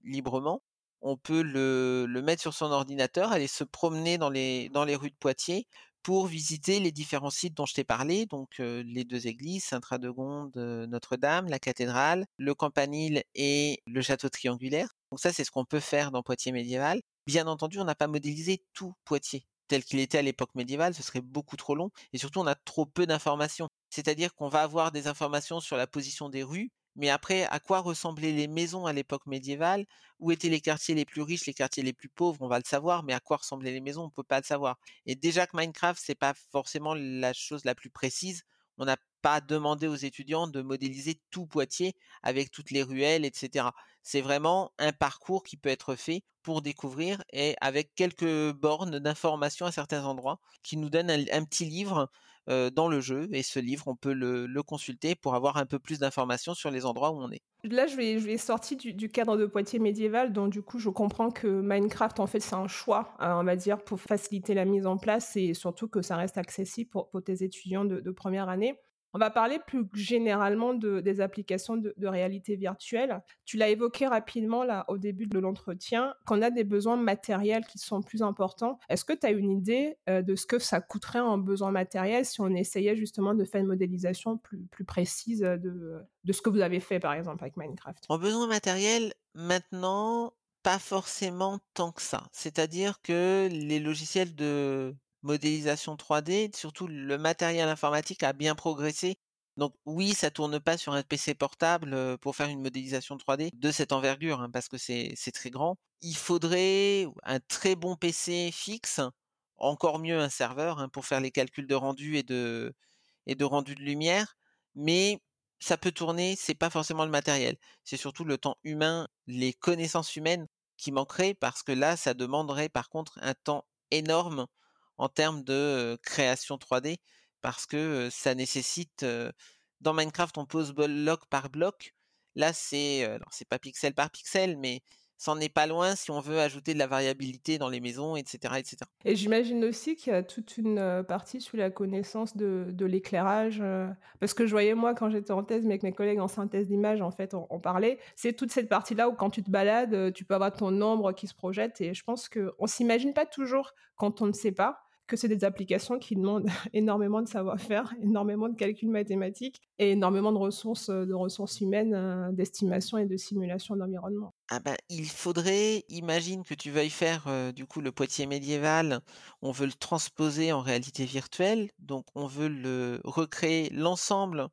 librement. 0.02 0.62
On 1.00 1.16
peut 1.16 1.42
le, 1.42 2.06
le, 2.08 2.22
mettre 2.22 2.42
sur 2.42 2.54
son 2.54 2.72
ordinateur, 2.72 3.30
aller 3.30 3.46
se 3.46 3.62
promener 3.62 4.18
dans 4.18 4.30
les, 4.30 4.68
dans 4.70 4.84
les 4.84 4.96
rues 4.96 5.10
de 5.10 5.16
Poitiers 5.16 5.68
pour 6.08 6.26
visiter 6.26 6.80
les 6.80 6.90
différents 6.90 7.28
sites 7.28 7.52
dont 7.52 7.66
je 7.66 7.74
t'ai 7.74 7.84
parlé, 7.84 8.24
donc 8.24 8.56
les 8.60 9.04
deux 9.04 9.26
églises, 9.26 9.64
Saint-Radegonde, 9.64 10.56
Notre-Dame, 10.56 11.48
la 11.48 11.58
cathédrale, 11.58 12.24
le 12.38 12.54
campanile 12.54 13.24
et 13.34 13.82
le 13.86 14.00
château 14.00 14.30
triangulaire. 14.30 14.88
Donc 15.10 15.20
ça, 15.20 15.34
c'est 15.34 15.44
ce 15.44 15.50
qu'on 15.50 15.66
peut 15.66 15.80
faire 15.80 16.10
dans 16.10 16.22
Poitiers 16.22 16.50
médiéval. 16.50 17.02
Bien 17.26 17.46
entendu, 17.46 17.78
on 17.78 17.84
n'a 17.84 17.94
pas 17.94 18.06
modélisé 18.06 18.64
tout 18.72 18.94
Poitiers 19.04 19.44
tel 19.68 19.84
qu'il 19.84 19.98
était 19.98 20.16
à 20.16 20.22
l'époque 20.22 20.54
médiévale, 20.54 20.94
ce 20.94 21.02
serait 21.02 21.20
beaucoup 21.20 21.58
trop 21.58 21.74
long, 21.74 21.90
et 22.14 22.18
surtout 22.18 22.40
on 22.40 22.46
a 22.46 22.54
trop 22.54 22.86
peu 22.86 23.06
d'informations. 23.06 23.68
C'est-à-dire 23.90 24.34
qu'on 24.34 24.48
va 24.48 24.62
avoir 24.62 24.92
des 24.92 25.08
informations 25.08 25.60
sur 25.60 25.76
la 25.76 25.86
position 25.86 26.30
des 26.30 26.42
rues, 26.42 26.70
mais 26.96 27.10
après, 27.10 27.44
à 27.44 27.60
quoi 27.60 27.80
ressemblaient 27.80 28.32
les 28.32 28.48
maisons 28.48 28.86
à 28.86 28.92
l'époque 28.92 29.26
médiévale? 29.26 29.86
Où 30.18 30.32
étaient 30.32 30.48
les 30.48 30.60
quartiers 30.60 30.94
les 30.94 31.04
plus 31.04 31.22
riches, 31.22 31.46
les 31.46 31.54
quartiers 31.54 31.82
les 31.82 31.92
plus 31.92 32.08
pauvres? 32.08 32.38
On 32.42 32.48
va 32.48 32.58
le 32.58 32.64
savoir, 32.66 33.02
mais 33.04 33.12
à 33.14 33.20
quoi 33.20 33.36
ressemblaient 33.38 33.72
les 33.72 33.80
maisons? 33.80 34.04
On 34.04 34.10
peut 34.10 34.22
pas 34.24 34.38
le 34.40 34.44
savoir. 34.44 34.78
Et 35.06 35.14
déjà 35.14 35.46
que 35.46 35.56
Minecraft, 35.56 36.00
c'est 36.04 36.14
pas 36.16 36.34
forcément 36.52 36.94
la 36.94 37.32
chose 37.32 37.64
la 37.64 37.74
plus 37.74 37.90
précise. 37.90 38.42
On 38.78 38.84
n'a 38.86 38.96
pas 39.22 39.40
demandé 39.40 39.86
aux 39.86 39.94
étudiants 39.94 40.46
de 40.46 40.62
modéliser 40.62 41.20
tout 41.30 41.46
Poitiers 41.46 41.94
avec 42.22 42.50
toutes 42.50 42.70
les 42.70 42.82
ruelles, 42.82 43.24
etc. 43.24 43.68
C'est 44.02 44.20
vraiment 44.20 44.72
un 44.78 44.92
parcours 44.92 45.42
qui 45.42 45.56
peut 45.56 45.68
être 45.68 45.94
fait 45.94 46.22
pour 46.42 46.62
découvrir 46.62 47.22
et 47.32 47.56
avec 47.60 47.94
quelques 47.94 48.52
bornes 48.52 48.98
d'informations 48.98 49.66
à 49.66 49.72
certains 49.72 50.04
endroits 50.04 50.40
qui 50.62 50.76
nous 50.76 50.90
donnent 50.90 51.10
un 51.10 51.44
petit 51.44 51.64
livre 51.64 52.10
dans 52.48 52.88
le 52.88 53.00
jeu. 53.00 53.28
Et 53.32 53.42
ce 53.42 53.58
livre, 53.58 53.88
on 53.88 53.96
peut 53.96 54.14
le, 54.14 54.62
consulter 54.62 55.14
pour 55.14 55.34
avoir 55.34 55.56
un 55.58 55.66
peu 55.66 55.78
plus 55.78 55.98
d'informations 55.98 56.54
sur 56.54 56.70
les 56.70 56.86
endroits 56.86 57.10
où 57.10 57.20
on 57.20 57.30
est. 57.30 57.42
Là, 57.64 57.86
je 57.86 57.96
vais, 57.96 58.18
je 58.18 58.92
du, 58.92 59.08
cadre 59.08 59.36
de 59.36 59.46
Poitiers 59.46 59.78
médiéval, 59.78 60.32
donc 60.32 60.50
du 60.50 60.62
coup, 60.62 60.78
je 60.78 60.88
comprends 60.88 61.30
que 61.30 61.46
Minecraft, 61.46 62.20
en 62.20 62.26
fait, 62.26 62.40
c'est 62.40 62.54
un 62.54 62.68
choix, 62.68 63.14
hein, 63.18 63.38
on 63.40 63.44
va 63.44 63.56
dire, 63.56 63.82
pour 63.82 64.00
faciliter 64.00 64.54
la 64.54 64.64
mise 64.64 64.86
en 64.86 64.96
place 64.96 65.36
et 65.36 65.54
surtout 65.54 65.88
que 65.88 66.02
ça 66.02 66.16
reste 66.16 66.38
accessible 66.38 66.90
pour, 66.90 67.10
tes 67.24 67.44
étudiants 67.44 67.84
de 67.84 68.10
première 68.10 68.48
année. 68.48 68.78
On 69.14 69.18
va 69.18 69.30
parler 69.30 69.58
plus 69.66 69.86
généralement 69.94 70.74
de, 70.74 71.00
des 71.00 71.20
applications 71.20 71.76
de, 71.76 71.94
réalité 72.02 72.56
virtuelle. 72.56 73.22
Tu 73.44 73.56
l'as 73.56 73.68
évoqué 73.68 74.06
rapidement 74.06 74.64
là 74.64 74.84
au 74.88 74.98
début 74.98 75.26
de 75.26 75.38
l'entretien, 75.38 76.14
qu'on 76.26 76.42
a 76.42 76.50
des 76.50 76.64
besoins 76.64 76.96
matériels 76.96 77.66
qui 77.66 77.78
sont 77.78 78.02
plus 78.02 78.22
importants. 78.22 78.78
Est-ce 78.88 79.04
que 79.04 79.12
tu 79.12 79.26
as 79.26 79.30
une 79.30 79.50
idée 79.50 79.96
euh, 80.08 80.22
de 80.22 80.36
ce 80.36 80.46
que 80.46 80.58
ça 80.58 80.80
coûterait 80.80 81.20
en 81.20 81.38
besoin 81.38 81.70
matériel 81.70 82.24
si 82.24 82.40
on 82.40 82.48
essayait 82.54 82.96
justement 82.96 83.34
de 83.34 83.44
faire 83.44 83.60
une 83.60 83.66
modélisation 83.66 84.38
plus, 84.38 84.66
plus 84.70 84.84
précise 84.84 85.40
de, 85.40 86.02
de 86.24 86.32
ce 86.32 86.42
que 86.42 86.50
vous 86.50 86.60
avez 86.60 86.80
fait 86.80 87.00
par 87.00 87.12
exemple 87.12 87.42
avec 87.42 87.56
Minecraft? 87.56 88.04
En 88.08 88.18
besoin 88.18 88.46
matériel, 88.46 89.12
maintenant, 89.34 90.32
pas 90.62 90.78
forcément 90.78 91.58
tant 91.74 91.92
que 91.92 92.02
ça. 92.02 92.24
C'est-à-dire 92.32 93.00
que 93.02 93.48
les 93.50 93.80
logiciels 93.80 94.34
de 94.34 94.94
modélisation 95.22 95.96
3D, 95.96 96.54
surtout 96.56 96.86
le 96.86 97.18
matériel 97.18 97.68
informatique 97.68 98.22
a 98.22 98.32
bien 98.32 98.54
progressé. 98.54 99.18
Donc 99.56 99.74
oui, 99.86 100.14
ça 100.14 100.30
tourne 100.30 100.60
pas 100.60 100.78
sur 100.78 100.92
un 100.92 101.02
PC 101.02 101.34
portable 101.34 102.16
pour 102.18 102.36
faire 102.36 102.48
une 102.48 102.62
modélisation 102.62 103.16
3D 103.16 103.50
de 103.52 103.70
cette 103.72 103.92
envergure, 103.92 104.40
hein, 104.40 104.50
parce 104.50 104.68
que 104.68 104.78
c'est 104.78 105.32
très 105.34 105.50
grand. 105.50 105.76
Il 106.00 106.16
faudrait 106.16 107.06
un 107.24 107.40
très 107.40 107.74
bon 107.74 107.96
PC 107.96 108.50
fixe, 108.52 109.00
encore 109.56 109.98
mieux 109.98 110.20
un 110.20 110.28
serveur 110.28 110.78
hein, 110.78 110.88
pour 110.88 111.06
faire 111.06 111.20
les 111.20 111.32
calculs 111.32 111.66
de 111.66 111.74
rendu 111.74 112.16
et 112.16 112.22
de 112.22 112.72
rendu 113.40 113.74
de 113.74 113.82
lumière. 113.82 114.36
Mais 114.76 115.18
ça 115.58 115.76
peut 115.76 115.90
tourner, 115.90 116.36
c'est 116.36 116.54
pas 116.54 116.70
forcément 116.70 117.04
le 117.04 117.10
matériel, 117.10 117.56
c'est 117.82 117.96
surtout 117.96 118.24
le 118.24 118.38
temps 118.38 118.58
humain, 118.62 119.08
les 119.26 119.52
connaissances 119.52 120.14
humaines 120.14 120.46
qui 120.76 120.92
manqueraient, 120.92 121.34
parce 121.34 121.64
que 121.64 121.72
là, 121.72 121.96
ça 121.96 122.14
demanderait 122.14 122.68
par 122.68 122.88
contre 122.88 123.18
un 123.22 123.34
temps 123.34 123.66
énorme 123.90 124.46
en 124.98 125.08
termes 125.08 125.42
de 125.44 125.98
création 126.02 126.56
3D 126.56 126.98
parce 127.40 127.66
que 127.66 128.08
ça 128.10 128.34
nécessite 128.34 129.06
dans 129.80 129.94
Minecraft 129.94 130.38
on 130.38 130.46
pose 130.46 130.72
bloc 130.72 131.26
par 131.30 131.50
bloc. 131.50 131.94
Là 132.34 132.52
c'est 132.52 133.08
c'est 133.30 133.48
pas 133.48 133.58
pixel 133.58 133.94
par 133.94 134.10
pixel 134.10 134.58
mais 134.58 134.82
c'en 135.18 135.40
est 135.40 135.52
pas 135.52 135.66
loin 135.66 135.96
si 135.96 136.10
on 136.10 136.20
veut 136.20 136.38
ajouter 136.38 136.72
de 136.74 136.78
la 136.78 136.86
variabilité 136.86 137.58
dans 137.58 137.68
les 137.68 137.80
maisons, 137.80 138.16
etc. 138.16 138.54
etc. 138.58 138.76
Et 139.04 139.16
j'imagine 139.16 139.64
aussi 139.64 139.96
qu'il 139.96 140.12
y 140.12 140.16
a 140.16 140.22
toute 140.22 140.56
une 140.56 141.04
partie 141.06 141.40
sous 141.40 141.56
la 141.56 141.70
connaissance 141.70 142.36
de, 142.36 142.68
de 142.70 142.86
l'éclairage, 142.86 143.62
parce 144.20 144.32
que 144.32 144.46
je 144.46 144.52
voyais 144.52 144.74
moi 144.74 144.94
quand 144.94 145.10
j'étais 145.10 145.32
en 145.32 145.42
thèse, 145.42 145.64
mais 145.64 145.72
avec 145.72 145.82
mes 145.82 145.92
collègues 145.92 146.20
en 146.20 146.28
synthèse 146.28 146.68
d'image, 146.68 147.02
en 147.02 147.10
fait, 147.10 147.34
on, 147.34 147.58
parlait, 147.58 147.98
c'est 148.14 148.32
toute 148.32 148.52
cette 148.52 148.68
partie-là 148.68 149.08
où 149.08 149.14
quand 149.14 149.30
tu 149.30 149.42
te 149.42 149.50
balades, 149.50 150.12
tu 150.12 150.24
peux 150.24 150.34
avoir 150.34 150.52
ton 150.52 150.80
ombre 150.80 151.12
qui 151.12 151.26
se 151.26 151.34
projette, 151.34 151.80
et 151.80 151.94
je 151.94 152.04
pense 152.04 152.28
qu'on 152.28 152.66
s'imagine 152.66 153.12
pas 153.12 153.26
toujours 153.26 153.74
quand 153.96 154.22
on 154.22 154.26
ne 154.26 154.32
sait 154.32 154.52
pas 154.52 154.87
que 155.08 155.16
c'est 155.16 155.26
des 155.26 155.42
applications 155.42 155.98
qui 155.98 156.14
demandent 156.14 156.46
énormément 156.72 157.22
de 157.22 157.28
savoir-faire, 157.28 157.94
énormément 158.02 158.48
de 158.48 158.54
calculs 158.54 158.90
mathématiques 158.90 159.60
et 159.78 159.92
énormément 159.92 160.30
de 160.30 160.38
ressources, 160.38 160.90
euh, 160.90 161.04
de 161.04 161.14
ressources 161.14 161.60
humaines, 161.60 161.94
euh, 161.94 162.30
d'estimation 162.30 162.98
et 162.98 163.06
de 163.06 163.16
simulation 163.16 163.74
d'environnement. 163.74 164.34
Ah 164.50 164.60
ben, 164.60 164.76
il 164.90 165.08
faudrait, 165.08 165.84
imagine 165.88 166.44
que 166.44 166.54
tu 166.54 166.70
veuilles 166.70 166.90
faire 166.90 167.24
euh, 167.26 167.50
du 167.50 167.66
coup 167.66 167.80
le 167.80 167.90
Poitiers 167.90 168.26
médiéval, 168.26 169.00
on 169.42 169.50
veut 169.50 169.66
le 169.66 169.72
transposer 169.72 170.52
en 170.52 170.60
réalité 170.60 171.04
virtuelle, 171.04 171.70
donc 171.78 172.04
on 172.14 172.26
veut 172.26 172.48
le 172.48 173.00
recréer 173.02 173.70
l'ensemble 173.70 174.48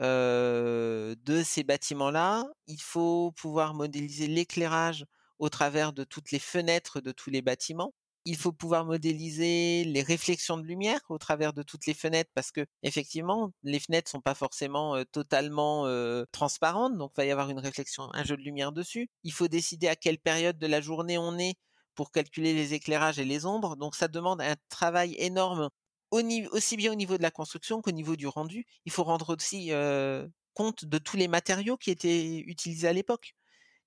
de 0.00 1.42
ces 1.44 1.62
bâtiments-là. 1.62 2.44
Il 2.66 2.80
faut 2.80 3.30
pouvoir 3.36 3.72
modéliser 3.72 4.26
l'éclairage 4.26 5.06
au 5.38 5.48
travers 5.48 5.92
de 5.92 6.02
toutes 6.02 6.32
les 6.32 6.40
fenêtres 6.40 7.00
de 7.00 7.12
tous 7.12 7.30
les 7.30 7.40
bâtiments 7.40 7.92
il 8.24 8.36
faut 8.36 8.52
pouvoir 8.52 8.84
modéliser 8.84 9.84
les 9.84 10.02
réflexions 10.02 10.56
de 10.56 10.64
lumière 10.64 11.00
au 11.08 11.18
travers 11.18 11.52
de 11.52 11.62
toutes 11.62 11.86
les 11.86 11.94
fenêtres 11.94 12.30
parce 12.34 12.52
que 12.52 12.66
effectivement 12.82 13.52
les 13.62 13.80
fenêtres 13.80 14.10
sont 14.10 14.20
pas 14.20 14.34
forcément 14.34 15.02
totalement 15.12 15.86
transparentes 16.32 16.96
donc 16.96 17.12
il 17.16 17.18
va 17.18 17.24
y 17.26 17.30
avoir 17.30 17.50
une 17.50 17.58
réflexion 17.58 18.08
un 18.14 18.24
jeu 18.24 18.36
de 18.36 18.42
lumière 18.42 18.72
dessus. 18.72 19.08
Il 19.24 19.32
faut 19.32 19.48
décider 19.48 19.88
à 19.88 19.96
quelle 19.96 20.18
période 20.18 20.58
de 20.58 20.66
la 20.66 20.80
journée 20.80 21.18
on 21.18 21.38
est 21.38 21.54
pour 21.94 22.10
calculer 22.10 22.54
les 22.54 22.74
éclairages 22.74 23.18
et 23.18 23.24
les 23.24 23.46
ombres 23.46 23.76
donc 23.76 23.94
ça 23.96 24.08
demande 24.08 24.40
un 24.40 24.56
travail 24.68 25.14
énorme 25.18 25.68
aussi 26.52 26.76
bien 26.76 26.92
au 26.92 26.94
niveau 26.94 27.16
de 27.16 27.22
la 27.22 27.30
construction 27.30 27.80
qu'au 27.80 27.90
niveau 27.90 28.16
du 28.16 28.26
rendu. 28.26 28.66
Il 28.84 28.92
faut 28.92 29.04
rendre 29.04 29.34
aussi 29.34 29.72
compte 30.54 30.84
de 30.84 30.98
tous 30.98 31.16
les 31.16 31.28
matériaux 31.28 31.76
qui 31.76 31.90
étaient 31.90 32.38
utilisés 32.40 32.88
à 32.88 32.92
l'époque 32.92 33.34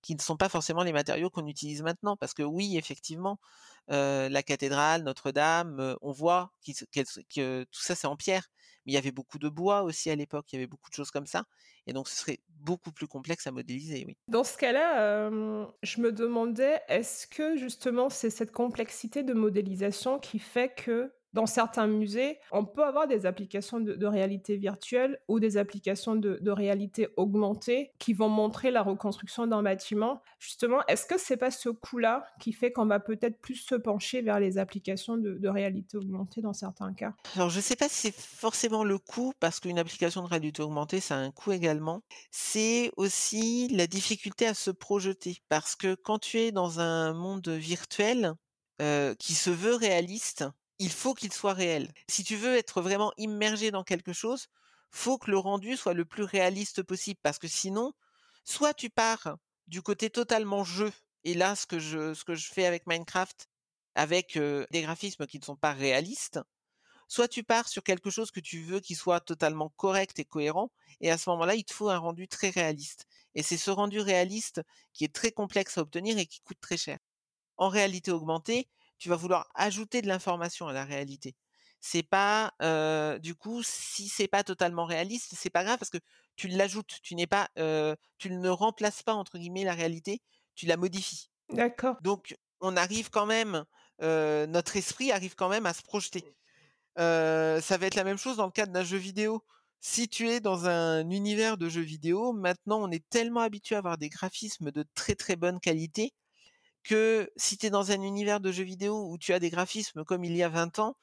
qui 0.06 0.14
ne 0.14 0.22
sont 0.22 0.38
pas 0.38 0.50
forcément 0.50 0.84
les 0.84 0.94
matériaux 0.94 1.32
qu'on 1.32 1.48
utilise 1.48 1.82
maintenant. 1.82 2.16
Parce 2.16 2.36
que 2.36 2.44
oui, 2.44 2.78
effectivement, 2.78 3.40
la 3.88 4.44
cathédrale, 4.44 5.02
Notre-Dame, 5.02 5.98
on 6.02 6.12
voit 6.12 6.52
que 6.64 7.64
tout 7.64 7.82
ça 7.82 7.96
c'est 7.96 8.08
en 8.08 8.16
pierre. 8.16 8.48
Mais 8.86 8.92
il 8.92 8.96
y 8.96 9.00
avait 9.00 9.12
beaucoup 9.12 9.40
de 9.40 9.50
bois 9.50 9.82
aussi 9.82 10.12
à 10.12 10.16
l'époque, 10.16 10.46
il 10.52 10.58
y 10.58 10.60
avait 10.60 10.68
beaucoup 10.68 10.92
de 10.92 10.96
choses 10.96 11.10
comme 11.10 11.26
ça. 11.26 11.46
Et 11.88 11.94
donc 11.94 12.08
ce 12.08 12.16
serait 12.16 12.38
beaucoup 12.50 12.92
plus 12.92 13.08
complexe 13.08 13.48
à 13.48 13.52
modéliser, 13.52 14.04
oui. 14.06 14.16
Dans 14.28 14.44
ce 14.44 14.56
cas-là, 14.58 15.32
je 15.82 16.02
me 16.02 16.12
demandais, 16.12 16.80
est-ce 16.88 17.26
que 17.26 17.58
justement 17.58 18.12
c'est 18.12 18.30
cette 18.30 18.52
complexité 18.52 19.24
de 19.24 19.34
modélisation 19.34 20.20
qui 20.20 20.38
fait 20.38 20.70
que 20.76 21.12
dans 21.36 21.46
certains 21.46 21.86
musées, 21.86 22.40
on 22.54 22.64
peut 22.64 22.84
avoir 22.84 23.08
des 23.08 23.26
applications 23.26 23.82
de, 23.82 24.06
réalité 24.06 24.56
virtuelle 24.56 25.20
ou 25.28 25.42
des 25.42 25.58
applications 25.58 26.16
de, 26.16 26.50
réalité 26.50 27.10
augmentée 27.18 27.92
qui 28.00 28.14
vont 28.14 28.30
montrer 28.30 28.72
la 28.72 28.82
reconstruction 28.82 29.46
d'un 29.46 29.62
bâtiment. 29.62 30.22
Justement, 30.40 30.80
est-ce 30.88 31.06
que 31.06 31.18
c'est 31.18 31.36
pas 31.36 31.52
ce 31.52 31.68
coup-là 31.68 32.26
qui 32.40 32.54
fait 32.54 32.72
qu'on 32.72 32.86
va 32.86 33.02
peut-être 33.02 33.42
plus 33.42 33.56
se 33.56 33.76
pencher 33.76 34.22
vers 34.22 34.40
les 34.40 34.58
applications 34.58 35.18
de, 35.18 35.48
réalité 35.50 35.98
augmentée 35.98 36.42
dans 36.42 36.54
certains 36.54 36.94
cas? 36.94 37.14
Alors, 37.36 37.50
je 37.50 37.58
ne 37.58 37.62
sais 37.62 37.76
pas 37.76 37.90
si 37.90 38.08
c'est 38.08 38.16
forcément 38.16 38.86
le 38.86 38.98
coût, 38.98 39.34
parce 39.42 39.60
qu'une 39.60 39.78
application 39.78 40.24
de 40.24 40.28
réalité 40.28 40.64
augmentée, 40.64 41.02
ça 41.02 41.16
a 41.16 41.20
un 41.20 41.32
coût 41.32 41.52
également. 41.52 42.02
C'est 42.32 42.92
aussi 42.96 43.68
la 43.74 43.88
difficulté 43.88 44.48
à 44.48 44.54
se 44.54 44.72
projeter, 44.72 45.42
parce 45.50 45.76
que 45.76 45.96
quand 45.96 46.20
tu 46.20 46.40
es 46.40 46.54
dans 46.54 46.80
un 46.80 47.14
monde 47.14 47.50
virtuel, 47.50 48.36
euh, 48.82 49.16
qui 49.16 49.36
se 49.36 49.50
veut 49.50 49.76
réaliste, 49.76 50.44
il 50.80 50.92
faut 50.92 51.14
qu'il 51.14 51.34
soit 51.34 51.54
réel. 51.54 51.92
Si 52.10 52.24
tu 52.24 52.36
veux 52.36 52.56
être 52.56 52.82
vraiment 52.82 53.14
immergé 53.18 53.72
dans 53.72 53.84
quelque 53.84 54.14
chose, 54.14 54.48
faut 54.92 55.18
que 55.18 55.32
le 55.32 55.38
rendu 55.38 55.78
soit 55.78 55.94
le 55.94 56.06
plus 56.06 56.24
réaliste 56.24 56.84
possible 56.84 57.20
parce 57.24 57.40
que 57.40 57.48
sinon, 57.48 57.94
soit 58.44 58.74
tu 58.74 58.90
pars 58.90 59.38
du 59.68 59.82
côté 59.82 60.10
totalement 60.10 60.64
jeu 60.64 60.92
et 61.24 61.34
là 61.34 61.56
ce 61.56 61.66
que 61.66 61.80
je 61.80 62.14
ce 62.14 62.24
que 62.24 62.36
je 62.36 62.48
fais 62.48 62.66
avec 62.66 62.88
Minecraft 62.88 63.48
avec 63.96 64.38
des 64.38 64.82
graphismes 64.82 65.26
qui 65.26 65.40
ne 65.40 65.46
sont 65.46 65.56
pas 65.56 65.74
réalistes, 65.74 66.40
soit 67.08 67.28
tu 67.28 67.44
pars 67.44 67.68
sur 67.68 67.84
quelque 67.84 68.10
chose 68.10 68.32
que 68.32 68.40
tu 68.42 68.62
veux 68.62 68.80
qui 68.80 68.96
soit 68.96 69.22
totalement 69.22 69.70
correct 69.78 70.20
et 70.20 70.26
cohérent 70.26 70.72
et 71.02 71.12
à 71.12 71.18
ce 71.18 71.30
moment-là, 71.30 71.56
il 71.56 71.64
te 71.66 71.74
faut 71.74 71.90
un 71.90 71.98
rendu 71.98 72.28
très 72.28 72.50
réaliste. 72.50 73.06
Et 73.36 73.44
c'est 73.44 73.58
ce 73.58 73.72
rendu 73.72 74.00
réaliste 74.00 74.62
qui 74.94 75.04
est 75.06 75.14
très 75.14 75.32
complexe 75.32 75.78
à 75.78 75.82
obtenir 75.82 76.18
et 76.18 76.26
qui 76.26 76.42
coûte 76.42 76.60
très 76.62 76.78
cher. 76.78 77.00
En 77.58 77.70
réalité 77.70 78.12
augmentée, 78.12 78.70
tu 78.98 79.10
vas 79.10 79.16
vouloir 79.16 79.50
ajouter 79.56 80.02
de 80.02 80.08
l'information 80.08 80.68
à 80.68 80.74
la 80.74 80.86
réalité. 80.86 81.36
C'est 81.82 82.04
pas 82.04 82.54
du 83.22 83.36
coup 83.36 83.62
si 83.64 84.08
c'est 84.08 84.28
pas 84.28 84.44
totalement 84.44 84.86
réaliste, 84.86 85.36
c'est 85.38 85.50
pas 85.50 85.64
grave 85.64 85.78
parce 85.78 85.92
que 85.92 86.00
tu 86.36 86.48
l'ajoutes, 86.48 87.00
tu 87.04 87.16
n'es 87.16 87.28
pas 87.28 87.50
tu 88.18 88.32
ne 88.32 88.50
remplaces 88.50 89.04
pas 89.04 89.14
entre 89.14 89.38
guillemets 89.38 89.64
la 89.64 89.74
réalité, 89.74 90.22
tu 90.56 90.66
la 90.66 90.78
modifies. 90.78 91.30
D'accord. 91.50 91.98
Donc 92.02 92.36
on 92.62 92.76
arrive 92.78 93.10
quand 93.10 93.26
même 93.26 93.66
notre 94.02 94.78
esprit 94.78 95.12
arrive 95.12 95.36
quand 95.36 95.50
même 95.50 95.66
à 95.66 95.74
se 95.74 95.84
projeter. 95.84 96.24
ça 96.98 97.78
va 97.78 97.86
être 97.86 97.96
la 97.96 98.04
même 98.04 98.18
chose 98.18 98.38
dans 98.38 98.46
le 98.46 98.52
cadre 98.52 98.72
d'un 98.72 98.84
jeu 98.84 98.98
vidéo. 98.98 99.44
Si 99.82 100.10
tu 100.10 100.30
es 100.30 100.40
dans 100.40 100.66
un 100.66 101.08
univers 101.12 101.58
de 101.58 101.70
jeux 101.70 101.82
vidéo, 101.82 102.34
maintenant 102.34 102.82
on 102.82 102.90
est 102.90 103.08
tellement 103.10 103.42
habitué 103.42 103.76
à 103.76 103.80
avoir 103.80 104.00
des 104.00 104.10
graphismes 104.10 104.72
de 104.72 104.84
très 104.96 105.14
très 105.14 105.36
bonne 105.36 105.60
qualité 105.60 106.14
que 106.86 107.30
si 107.36 107.58
tu 107.58 107.66
es 107.66 107.70
dans 107.70 107.92
un 107.92 108.02
univers 108.02 108.40
de 108.40 108.52
jeux 108.52 108.64
vidéo 108.64 109.10
où 109.10 109.18
tu 109.18 109.34
as 109.34 109.40
des 109.40 109.50
graphismes 109.50 110.06
comme 110.06 110.24
il 110.24 110.38
y 110.38 110.44
a 110.44 110.50
20 110.50 110.80
ans, 110.80 110.96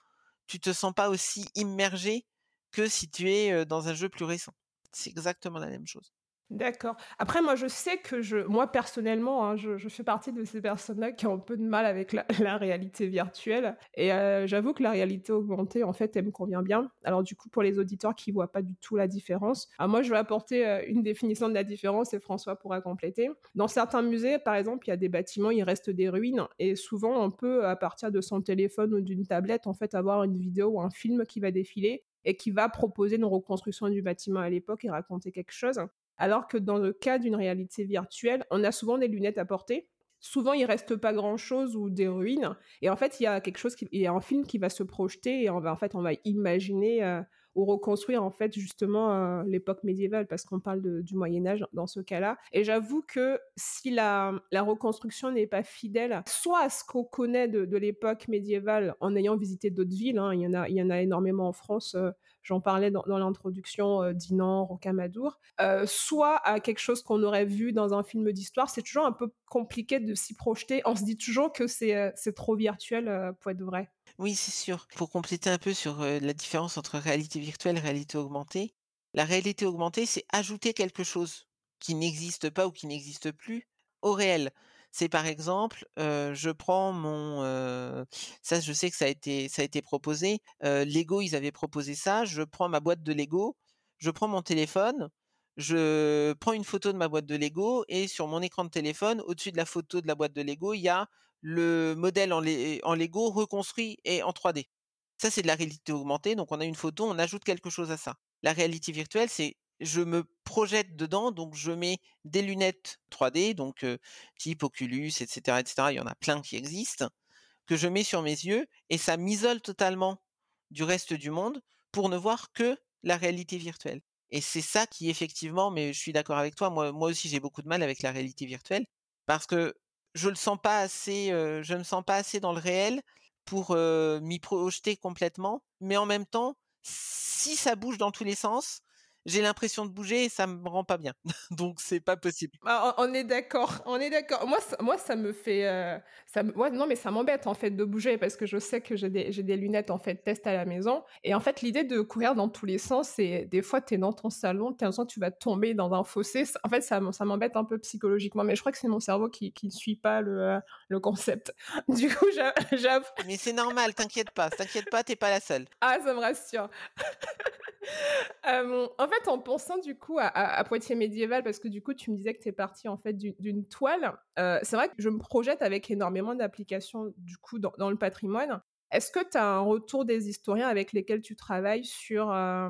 tu 0.46 0.60
te 0.60 0.72
sens 0.72 0.94
pas 0.94 1.10
aussi 1.10 1.44
immergé 1.56 2.24
que 2.70 2.88
si 2.88 3.10
tu 3.10 3.30
es 3.30 3.66
dans 3.66 3.88
un 3.88 3.94
jeu 3.94 4.08
plus 4.08 4.24
récent. 4.24 4.54
C'est 4.92 5.10
exactement 5.10 5.58
la 5.58 5.68
même 5.68 5.86
chose. 5.86 6.12
D'accord. 6.52 6.96
Après, 7.18 7.40
moi, 7.40 7.54
je 7.54 7.66
sais 7.66 7.96
que 7.96 8.20
je, 8.20 8.36
moi 8.36 8.66
personnellement, 8.66 9.46
hein, 9.48 9.56
je, 9.56 9.88
fais 9.88 10.02
partie 10.02 10.32
de 10.32 10.44
ces 10.44 10.60
personnes-là 10.60 11.12
qui 11.12 11.26
ont 11.26 11.34
un 11.34 11.38
peu 11.38 11.56
de 11.56 11.62
mal 11.62 11.86
avec 11.86 12.12
la, 12.12 12.26
réalité 12.58 13.06
virtuelle. 13.06 13.78
Et 13.94 14.08
j'avoue 14.44 14.74
que 14.74 14.82
la 14.82 14.90
réalité 14.90 15.32
augmentée, 15.32 15.82
en 15.82 15.94
fait, 15.94 16.14
elle 16.14 16.26
me 16.26 16.30
convient 16.30 16.60
bien. 16.60 16.90
Alors, 17.04 17.22
du 17.22 17.34
coup, 17.36 17.48
pour 17.48 17.62
les 17.62 17.78
auditeurs 17.78 18.14
qui 18.14 18.32
voient 18.32 18.52
pas 18.52 18.60
du 18.60 18.74
tout 18.82 18.96
la 18.96 19.08
différence, 19.08 19.70
ah, 19.78 19.88
moi, 19.88 20.02
je 20.02 20.10
vais 20.10 20.18
apporter 20.18 20.84
une 20.88 21.02
définition 21.02 21.48
de 21.48 21.54
la 21.54 21.64
différence 21.64 22.12
et 22.12 22.20
François 22.20 22.56
pourra 22.56 22.82
compléter. 22.82 23.30
Dans 23.54 23.68
certains 23.68 24.02
musées, 24.02 24.38
par 24.38 24.54
exemple, 24.54 24.86
il 24.86 24.90
y 24.90 24.92
a 24.94 24.98
des 24.98 25.08
bâtiments, 25.08 25.50
il 25.50 25.62
reste 25.62 25.88
des 25.88 26.10
ruines, 26.10 26.46
et 26.58 26.76
souvent, 26.76 27.24
on 27.24 27.30
peut, 27.30 27.64
à 27.64 27.76
partir 27.76 28.10
de 28.10 28.20
son 28.20 28.42
téléphone 28.42 28.92
ou 28.92 29.00
d'une 29.00 29.26
tablette, 29.26 29.66
en 29.66 29.72
fait, 29.72 29.94
avoir 29.94 30.22
une 30.24 30.36
vidéo 30.36 30.68
ou 30.68 30.80
un 30.82 30.90
film 30.90 31.24
qui 31.24 31.40
va 31.40 31.50
défiler 31.50 32.04
et 32.24 32.36
qui 32.36 32.50
va 32.50 32.68
proposer 32.68 33.16
une 33.16 33.24
reconstruction 33.24 33.88
du 33.88 34.02
bâtiment 34.02 34.40
à 34.40 34.50
l'époque 34.50 34.84
et 34.84 34.90
raconter 34.90 35.32
quelque 35.32 35.52
chose. 35.52 35.80
Alors 36.22 36.46
que 36.46 36.56
dans 36.56 36.78
le 36.78 36.92
cas 36.92 37.18
d'une 37.18 37.34
réalité 37.34 37.82
virtuelle, 37.82 38.44
on 38.52 38.62
a 38.62 38.70
souvent 38.70 38.96
des 38.96 39.08
lunettes 39.08 39.38
à 39.38 39.44
porter. 39.44 39.88
Souvent, 40.20 40.52
il 40.52 40.64
reste 40.64 40.94
pas 40.94 41.12
grand-chose 41.12 41.74
ou 41.74 41.90
des 41.90 42.06
ruines. 42.06 42.56
Et 42.80 42.88
en 42.90 42.94
fait, 42.94 43.18
il 43.18 43.24
y 43.24 43.26
a 43.26 43.40
quelque 43.40 43.58
chose, 43.58 43.74
il 43.90 44.00
y 44.00 44.06
a 44.06 44.12
un 44.12 44.20
film 44.20 44.46
qui 44.46 44.58
va 44.58 44.68
se 44.68 44.84
projeter 44.84 45.42
et 45.42 45.50
on 45.50 45.58
va, 45.58 45.72
en 45.72 45.76
fait, 45.76 45.96
on 45.96 46.00
va 46.00 46.12
imaginer 46.24 47.02
euh, 47.02 47.20
ou 47.54 47.64
reconstruire 47.64 48.22
en 48.22 48.30
fait 48.30 48.52
justement 48.54 49.12
euh, 49.12 49.42
l'époque 49.44 49.84
médiévale 49.84 50.26
parce 50.26 50.44
qu'on 50.44 50.60
parle 50.60 51.02
du 51.02 51.14
Moyen 51.14 51.46
Âge 51.46 51.64
dans 51.72 51.86
ce 51.86 52.00
cas-là. 52.00 52.38
Et 52.52 52.64
j'avoue 52.64 53.02
que 53.02 53.38
si 53.56 53.90
la, 53.90 54.32
reconstruction 54.52 55.30
n'est 55.30 55.46
pas 55.46 55.62
fidèle, 55.62 56.22
soit 56.26 56.64
à 56.64 56.68
ce 56.70 56.84
qu'on 56.84 57.04
connaît 57.04 57.48
de, 57.48 57.76
l'époque 57.76 58.28
médiévale 58.28 58.94
en 59.00 59.16
ayant 59.16 59.36
visité 59.36 59.70
d'autres 59.70 59.90
villes, 59.90 60.18
hein, 60.18 60.32
il, 60.32 60.40
y 60.40 60.46
en 60.46 60.54
a, 60.54 60.68
il 60.68 60.76
y 60.76 60.82
en 60.82 60.90
a 60.90 61.00
énormément 61.00 61.48
en 61.48 61.52
France. 61.52 61.94
Euh, 61.94 62.10
j'en 62.42 62.60
parlais 62.60 62.90
dans, 62.90 63.04
l'introduction 63.06 64.02
euh, 64.02 64.12
d'Inan, 64.12 64.64
Rocamadour, 64.64 65.38
euh, 65.60 65.84
soit 65.86 66.36
à 66.46 66.60
quelque 66.60 66.80
chose 66.80 67.02
qu'on 67.02 67.22
aurait 67.22 67.44
vu 67.44 67.72
dans 67.72 67.94
un 67.94 68.02
film 68.02 68.30
d'histoire. 68.32 68.70
C'est 68.70 68.82
toujours 68.82 69.06
un 69.06 69.12
peu 69.12 69.30
compliqué 69.46 70.00
de 70.00 70.14
s'y 70.14 70.34
projeter. 70.34 70.82
On 70.84 70.96
se 70.96 71.04
dit 71.04 71.16
toujours 71.16 71.52
que 71.52 71.66
c'est 71.66 71.94
euh, 71.96 72.32
trop 72.34 72.56
virtuel 72.56 73.34
pour 73.40 73.50
être 73.50 73.62
vrai. 73.62 73.90
Oui, 74.18 74.34
c'est 74.34 74.50
sûr. 74.52 74.86
Pour 74.96 75.10
compléter 75.10 75.50
un 75.50 75.58
peu 75.58 75.74
sur 75.74 75.98
la 76.00 76.32
différence 76.34 76.76
entre 76.76 76.98
réalité 76.98 77.40
virtuelle 77.40 77.76
et 77.78 77.80
réalité 77.80 78.18
augmentée, 78.18 78.74
la 79.14 79.24
réalité 79.24 79.66
augmentée, 79.66 80.06
c'est 80.06 80.24
ajouter 80.32 80.74
quelque 80.74 81.04
chose 81.04 81.46
qui 81.78 81.94
n'existe 81.94 82.50
pas 82.50 82.66
ou 82.66 82.72
qui 82.72 82.86
n'existe 82.86 83.32
plus 83.32 83.68
au 84.02 84.12
réel 84.12 84.50
c'est 84.94 85.08
par 85.08 85.24
exemple, 85.24 85.86
je 85.96 86.50
prends 86.50 86.92
mon, 86.92 87.40
ça 88.42 88.60
je 88.60 88.72
sais 88.74 88.90
que 88.90 88.96
ça 88.96 89.06
a 89.06 89.08
été 89.08 89.48
ça 89.48 89.62
a 89.62 89.64
été 89.64 89.80
proposé. 89.80 90.40
Lego 90.60 91.22
ils 91.22 91.34
avaient 91.34 91.50
proposé 91.50 91.94
ça. 91.94 92.26
Je 92.26 92.42
prends 92.42 92.68
ma 92.68 92.80
boîte 92.80 93.02
de 93.02 93.14
Lego, 93.14 93.56
je 93.96 94.10
prends 94.10 94.28
mon 94.28 94.42
téléphone, 94.42 95.08
je 95.56 96.34
prends 96.34 96.52
une 96.52 96.64
photo 96.64 96.92
de 96.92 96.98
ma 96.98 97.08
boîte 97.08 97.24
de 97.24 97.36
Lego 97.36 97.84
et 97.88 98.06
sur 98.06 98.26
mon 98.28 98.42
écran 98.42 98.64
de 98.64 98.70
téléphone, 98.70 99.22
au-dessus 99.22 99.50
de 99.52 99.56
la 99.56 99.64
photo 99.64 100.02
de 100.02 100.06
la 100.06 100.14
boîte 100.14 100.34
de 100.34 100.42
Lego, 100.42 100.74
il 100.74 100.80
y 100.80 100.88
a 100.90 101.08
le 101.42 101.94
modèle 101.94 102.32
en, 102.32 102.40
Lego 102.40 103.30
reconstruit 103.30 103.98
et 104.04 104.22
en 104.22 104.30
3D. 104.30 104.68
Ça 105.18 105.30
c'est 105.30 105.42
de 105.42 105.46
la 105.46 105.56
réalité 105.56 105.92
augmentée. 105.92 106.34
Donc 106.34 106.50
on 106.52 106.60
a 106.60 106.64
une 106.64 106.74
photo, 106.74 107.04
on 107.04 107.18
ajoute 107.18 107.44
quelque 107.44 107.70
chose 107.70 107.90
à 107.90 107.96
ça. 107.96 108.16
La 108.42 108.52
réalité 108.52 108.92
virtuelle, 108.92 109.28
c'est 109.28 109.56
je 109.80 110.00
me 110.00 110.24
projette 110.44 110.96
dedans, 110.96 111.32
donc 111.32 111.54
je 111.54 111.72
mets 111.72 111.98
des 112.24 112.42
lunettes 112.42 113.00
3D, 113.10 113.54
donc 113.54 113.84
type 114.38 114.62
Oculus, 114.62 115.12
etc., 115.20 115.58
etc. 115.58 115.88
Il 115.90 115.96
y 115.96 116.00
en 116.00 116.06
a 116.06 116.14
plein 116.14 116.40
qui 116.40 116.56
existent, 116.56 117.08
que 117.66 117.76
je 117.76 117.88
mets 117.88 118.04
sur 118.04 118.22
mes 118.22 118.30
yeux 118.30 118.66
et 118.90 118.98
ça 118.98 119.16
m'isole 119.16 119.60
totalement 119.60 120.22
du 120.70 120.84
reste 120.84 121.12
du 121.12 121.30
monde 121.30 121.60
pour 121.90 122.08
ne 122.08 122.16
voir 122.16 122.52
que 122.52 122.78
la 123.02 123.16
réalité 123.16 123.58
virtuelle. 123.58 124.00
Et 124.30 124.40
c'est 124.40 124.62
ça 124.62 124.86
qui 124.86 125.10
effectivement, 125.10 125.70
mais 125.70 125.92
je 125.92 125.98
suis 125.98 126.12
d'accord 126.12 126.38
avec 126.38 126.54
toi, 126.54 126.70
moi 126.70 127.08
aussi 127.08 127.28
j'ai 127.28 127.40
beaucoup 127.40 127.62
de 127.62 127.68
mal 127.68 127.82
avec 127.82 128.02
la 128.02 128.12
réalité 128.12 128.46
virtuelle 128.46 128.86
parce 129.26 129.46
que 129.46 129.74
je 130.14 130.28
le 130.28 130.34
sens 130.34 130.58
pas 130.62 130.80
assez, 130.80 131.30
me 131.32 131.82
sens 131.82 132.04
pas 132.04 132.16
assez 132.16 132.40
dans 132.40 132.52
le 132.52 132.60
réel 132.60 133.02
pour 133.44 133.76
m'y 133.76 134.38
projeter 134.38 134.96
complètement, 134.96 135.62
mais 135.80 135.96
en 135.96 136.06
même 136.06 136.26
temps, 136.26 136.56
si 136.82 137.56
ça 137.56 137.76
bouge 137.76 137.98
dans 137.98 138.10
tous 138.10 138.24
les 138.24 138.34
sens, 138.34 138.82
j'ai 139.26 139.42
l'impression 139.42 139.86
de 139.86 139.90
bouger 139.90 140.24
et 140.24 140.28
ça 140.28 140.46
me 140.46 140.68
rend 140.68 140.84
pas 140.84 140.98
bien. 140.98 141.12
Donc 141.50 141.80
c'est 141.80 142.00
pas 142.00 142.16
possible. 142.16 142.58
Ah, 142.64 142.94
on 142.98 143.12
est 143.14 143.24
d'accord, 143.24 143.82
on 143.86 143.98
est 143.98 144.10
d'accord. 144.10 144.46
Moi, 144.46 144.60
ça, 144.60 144.76
moi, 144.80 144.98
ça 144.98 145.16
me 145.16 145.32
fait, 145.32 145.66
euh, 145.66 145.98
ça 146.26 146.42
non 146.42 146.86
mais 146.86 146.96
ça 146.96 147.10
m'embête 147.10 147.46
en 147.46 147.54
fait 147.54 147.70
de 147.70 147.84
bouger 147.84 148.18
parce 148.18 148.36
que 148.36 148.46
je 148.46 148.58
sais 148.58 148.80
que 148.80 148.96
j'ai 148.96 149.10
des, 149.10 149.30
des, 149.30 149.56
lunettes 149.56 149.90
en 149.90 149.98
fait 149.98 150.16
test 150.16 150.46
à 150.46 150.52
la 150.54 150.64
maison 150.64 151.04
et 151.24 151.34
en 151.34 151.40
fait 151.40 151.60
l'idée 151.62 151.84
de 151.84 152.00
courir 152.00 152.34
dans 152.34 152.48
tous 152.48 152.66
les 152.66 152.78
sens, 152.78 153.08
c'est 153.08 153.46
des 153.46 153.62
fois 153.62 153.80
tu 153.80 153.94
es 153.94 153.98
dans 153.98 154.12
ton 154.12 154.30
salon, 154.30 154.72
tu 154.72 154.84
que 154.84 155.12
tu 155.12 155.20
vas 155.20 155.30
tomber 155.30 155.74
dans 155.74 155.92
un 155.92 156.04
fossé. 156.04 156.44
En 156.64 156.68
fait, 156.68 156.80
ça, 156.80 157.00
ça 157.12 157.24
m'embête 157.24 157.56
un 157.56 157.64
peu 157.64 157.78
psychologiquement, 157.78 158.44
mais 158.44 158.56
je 158.56 158.60
crois 158.60 158.72
que 158.72 158.78
c'est 158.78 158.88
mon 158.88 159.00
cerveau 159.00 159.28
qui, 159.28 159.52
qui 159.52 159.66
ne 159.66 159.70
suit 159.70 159.96
pas 159.96 160.20
le, 160.20 160.40
euh, 160.40 160.60
le 160.88 161.00
concept. 161.00 161.54
Du 161.88 162.14
coup, 162.14 162.26
j'avoue. 162.72 163.04
Mais 163.26 163.36
c'est 163.36 163.52
normal, 163.52 163.94
t'inquiète 163.94 164.30
pas, 164.30 164.50
t'inquiète 164.50 164.90
pas, 164.90 165.02
t'es 165.02 165.16
pas 165.16 165.30
la 165.30 165.40
seule. 165.40 165.66
Ah, 165.80 165.98
ça 166.04 166.14
me 166.14 166.20
rassure. 166.20 166.68
euh, 168.48 168.86
en 168.98 169.08
fait, 169.08 169.11
en 169.26 169.38
pensant 169.38 169.78
du 169.78 169.96
coup 169.96 170.18
à, 170.20 170.64
Poitiers 170.64 170.94
médiéval, 170.94 171.42
parce 171.42 171.58
que 171.58 171.68
du 171.68 171.82
coup, 171.82 171.94
tu 171.94 172.10
me 172.10 172.16
disais 172.16 172.34
que 172.34 172.42
tu 172.42 172.48
es 172.48 172.52
parti 172.52 172.88
en 172.88 172.96
fait 172.96 173.14
d'une 173.14 173.66
toile, 173.66 174.16
euh, 174.38 174.58
c'est 174.62 174.76
vrai 174.76 174.88
que 174.88 174.94
je 174.98 175.08
me 175.08 175.18
projette 175.18 175.62
avec 175.62 175.90
énormément 175.90 176.34
d'applications 176.34 177.12
du 177.18 177.36
coup 177.36 177.58
dans, 177.58 177.90
le 177.90 177.96
patrimoine. 177.96 178.60
Est-ce 178.90 179.10
que 179.10 179.20
tu 179.28 179.38
as 179.38 179.46
un 179.46 179.60
retour 179.60 180.04
des 180.04 180.28
historiens 180.28 180.68
avec 180.68 180.92
lesquels 180.92 181.22
tu 181.22 181.34
travailles 181.34 181.84
sur, 181.84 182.30
euh, 182.30 182.68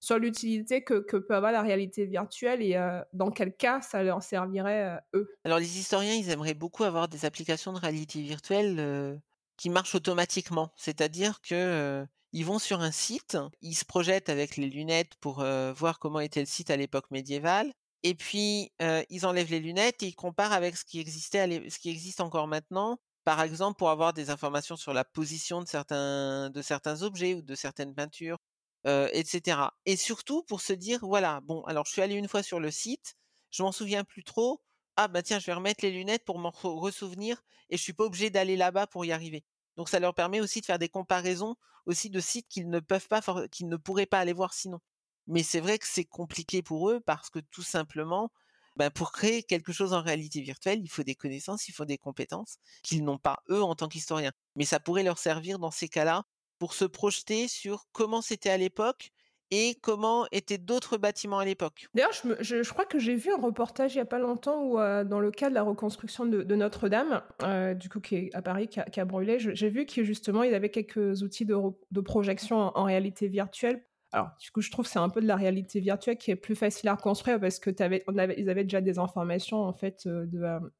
sur 0.00 0.18
l'utilité 0.18 0.82
que, 0.82 0.94
peut 0.94 1.34
avoir 1.34 1.52
la 1.52 1.62
réalité 1.62 2.06
virtuelle 2.06 2.62
et 2.62 2.76
euh, 2.76 3.02
dans 3.12 3.30
quel 3.30 3.54
cas 3.54 3.82
ça 3.82 4.02
leur 4.02 4.22
servirait 4.22 5.00
eux? 5.14 5.30
Alors 5.44 5.58
les 5.58 5.78
historiens, 5.78 6.14
ils 6.14 6.30
aimeraient 6.30 6.54
beaucoup 6.54 6.84
avoir 6.84 7.08
des 7.08 7.24
applications 7.24 7.72
de 7.72 7.78
réalité 7.78 8.22
virtuelle 8.22 9.20
qui 9.56 9.68
marchent 9.68 9.94
automatiquement, 9.94 10.72
c'est-à-dire 10.76 11.42
que 11.42 12.06
ils 12.32 12.44
vont 12.44 12.58
sur 12.58 12.80
un 12.80 12.92
site, 12.92 13.36
ils 13.60 13.74
se 13.74 13.84
projettent 13.84 14.28
avec 14.28 14.56
les 14.56 14.68
lunettes 14.68 15.14
pour 15.20 15.44
voir 15.76 15.98
comment 15.98 16.20
était 16.20 16.40
le 16.40 16.46
site 16.46 16.70
à 16.70 16.76
l'époque 16.76 17.10
médiévale, 17.10 17.72
et 18.02 18.14
puis 18.14 18.72
ils 18.80 19.26
enlèvent 19.26 19.50
les 19.50 19.60
lunettes 19.60 20.02
et 20.02 20.08
ils 20.08 20.14
comparent 20.14 20.52
avec 20.52 20.76
ce 20.76 20.84
qui 20.84 21.00
existait, 21.00 21.68
ce 21.68 21.78
qui 21.78 21.90
existe 21.90 22.20
encore 22.20 22.46
maintenant. 22.46 22.98
Par 23.24 23.42
exemple, 23.42 23.76
pour 23.76 23.90
avoir 23.90 24.14
des 24.14 24.30
informations 24.30 24.76
sur 24.76 24.94
la 24.94 25.04
position 25.04 25.60
de 25.60 25.68
certains, 25.68 27.02
objets 27.02 27.34
ou 27.34 27.42
de 27.42 27.54
certaines 27.54 27.94
peintures, 27.94 28.38
etc. 28.86 29.60
Et 29.84 29.96
surtout 29.96 30.42
pour 30.44 30.62
se 30.62 30.72
dire, 30.72 31.00
voilà, 31.02 31.40
bon, 31.42 31.62
alors 31.64 31.84
je 31.84 31.92
suis 31.92 32.02
allé 32.02 32.14
une 32.14 32.28
fois 32.28 32.42
sur 32.42 32.60
le 32.60 32.70
site, 32.70 33.14
je 33.50 33.62
m'en 33.62 33.72
souviens 33.72 34.04
plus 34.04 34.24
trop. 34.24 34.62
Ah 34.96 35.06
bah 35.08 35.22
tiens, 35.22 35.38
je 35.38 35.46
vais 35.46 35.52
remettre 35.52 35.84
les 35.84 35.90
lunettes 35.90 36.24
pour 36.24 36.38
m'en 36.38 36.50
ressouvenir 36.50 37.42
et 37.68 37.76
je 37.76 37.82
suis 37.82 37.92
pas 37.92 38.04
obligé 38.04 38.30
d'aller 38.30 38.56
là-bas 38.56 38.86
pour 38.86 39.04
y 39.04 39.12
arriver. 39.12 39.44
Donc 39.80 39.88
ça 39.88 39.98
leur 39.98 40.12
permet 40.12 40.42
aussi 40.42 40.60
de 40.60 40.66
faire 40.66 40.78
des 40.78 40.90
comparaisons 40.90 41.56
aussi 41.86 42.10
de 42.10 42.20
sites 42.20 42.46
qu'ils 42.48 42.68
ne 42.68 42.80
peuvent 42.80 43.08
pas, 43.08 43.22
qu'ils 43.48 43.66
ne 43.66 43.78
pourraient 43.78 44.04
pas 44.04 44.18
aller 44.18 44.34
voir 44.34 44.52
sinon. 44.52 44.78
Mais 45.26 45.42
c'est 45.42 45.60
vrai 45.60 45.78
que 45.78 45.86
c'est 45.88 46.04
compliqué 46.04 46.60
pour 46.60 46.90
eux 46.90 47.00
parce 47.00 47.30
que 47.30 47.38
tout 47.38 47.62
simplement, 47.62 48.30
ben 48.76 48.90
pour 48.90 49.10
créer 49.10 49.42
quelque 49.42 49.72
chose 49.72 49.94
en 49.94 50.02
réalité 50.02 50.42
virtuelle, 50.42 50.80
il 50.82 50.90
faut 50.90 51.02
des 51.02 51.14
connaissances, 51.14 51.66
il 51.66 51.72
faut 51.72 51.86
des 51.86 51.96
compétences 51.96 52.58
qu'ils 52.82 53.02
n'ont 53.02 53.16
pas 53.16 53.42
eux 53.48 53.62
en 53.62 53.74
tant 53.74 53.88
qu'historiens. 53.88 54.32
Mais 54.54 54.66
ça 54.66 54.80
pourrait 54.80 55.02
leur 55.02 55.16
servir 55.16 55.58
dans 55.58 55.70
ces 55.70 55.88
cas-là 55.88 56.24
pour 56.58 56.74
se 56.74 56.84
projeter 56.84 57.48
sur 57.48 57.86
comment 57.92 58.20
c'était 58.20 58.50
à 58.50 58.58
l'époque 58.58 59.12
et 59.50 59.76
comment 59.82 60.26
étaient 60.32 60.58
d'autres 60.58 60.96
bâtiments 60.96 61.38
à 61.38 61.44
l'époque. 61.44 61.88
D'ailleurs, 61.94 62.12
je, 62.40 62.68
crois 62.70 62.84
que 62.84 62.98
j'ai 62.98 63.16
vu 63.16 63.32
un 63.32 63.40
reportage 63.40 63.94
il 63.94 63.98
n'y 63.98 64.02
a 64.02 64.06
pas 64.06 64.18
longtemps 64.18 64.62
où, 64.62 64.78
euh, 64.78 65.04
dans 65.04 65.20
le 65.20 65.30
cas 65.30 65.48
de 65.48 65.54
la 65.54 65.62
reconstruction 65.62 66.26
de, 66.26 66.54
Notre-Dame, 66.54 67.22
euh, 67.42 67.74
du 67.74 67.88
coup 67.88 68.00
qui 68.00 68.16
est 68.16 68.30
à 68.34 68.42
Paris, 68.42 68.68
qui 68.68 69.00
a, 69.00 69.04
brûlé, 69.04 69.38
j'ai 69.38 69.68
vu 69.68 69.86
que 69.86 70.04
justement 70.04 70.42
il 70.42 70.54
avait 70.54 70.68
quelques 70.68 71.22
outils 71.22 71.46
de, 71.46 72.00
projection 72.00 72.56
en, 72.76 72.84
réalité 72.84 73.28
virtuelle. 73.28 73.82
Alors, 74.12 74.30
du 74.40 74.50
coup, 74.50 74.60
je 74.60 74.70
trouve 74.70 74.86
que 74.86 74.90
c'est 74.90 74.98
un 74.98 75.08
peu 75.08 75.20
de 75.20 75.26
la 75.26 75.36
réalité 75.36 75.78
virtuelle 75.78 76.16
qui 76.16 76.32
est 76.32 76.36
plus 76.36 76.56
facile 76.56 76.88
à 76.88 76.94
reconstruire 76.94 77.38
parce 77.38 77.60
que 77.60 77.70
ils 77.70 78.50
avaient 78.50 78.64
déjà 78.64 78.80
des 78.80 78.98
informations 78.98 79.62
en 79.62 79.72
fait 79.72 80.02
euh, 80.06 80.26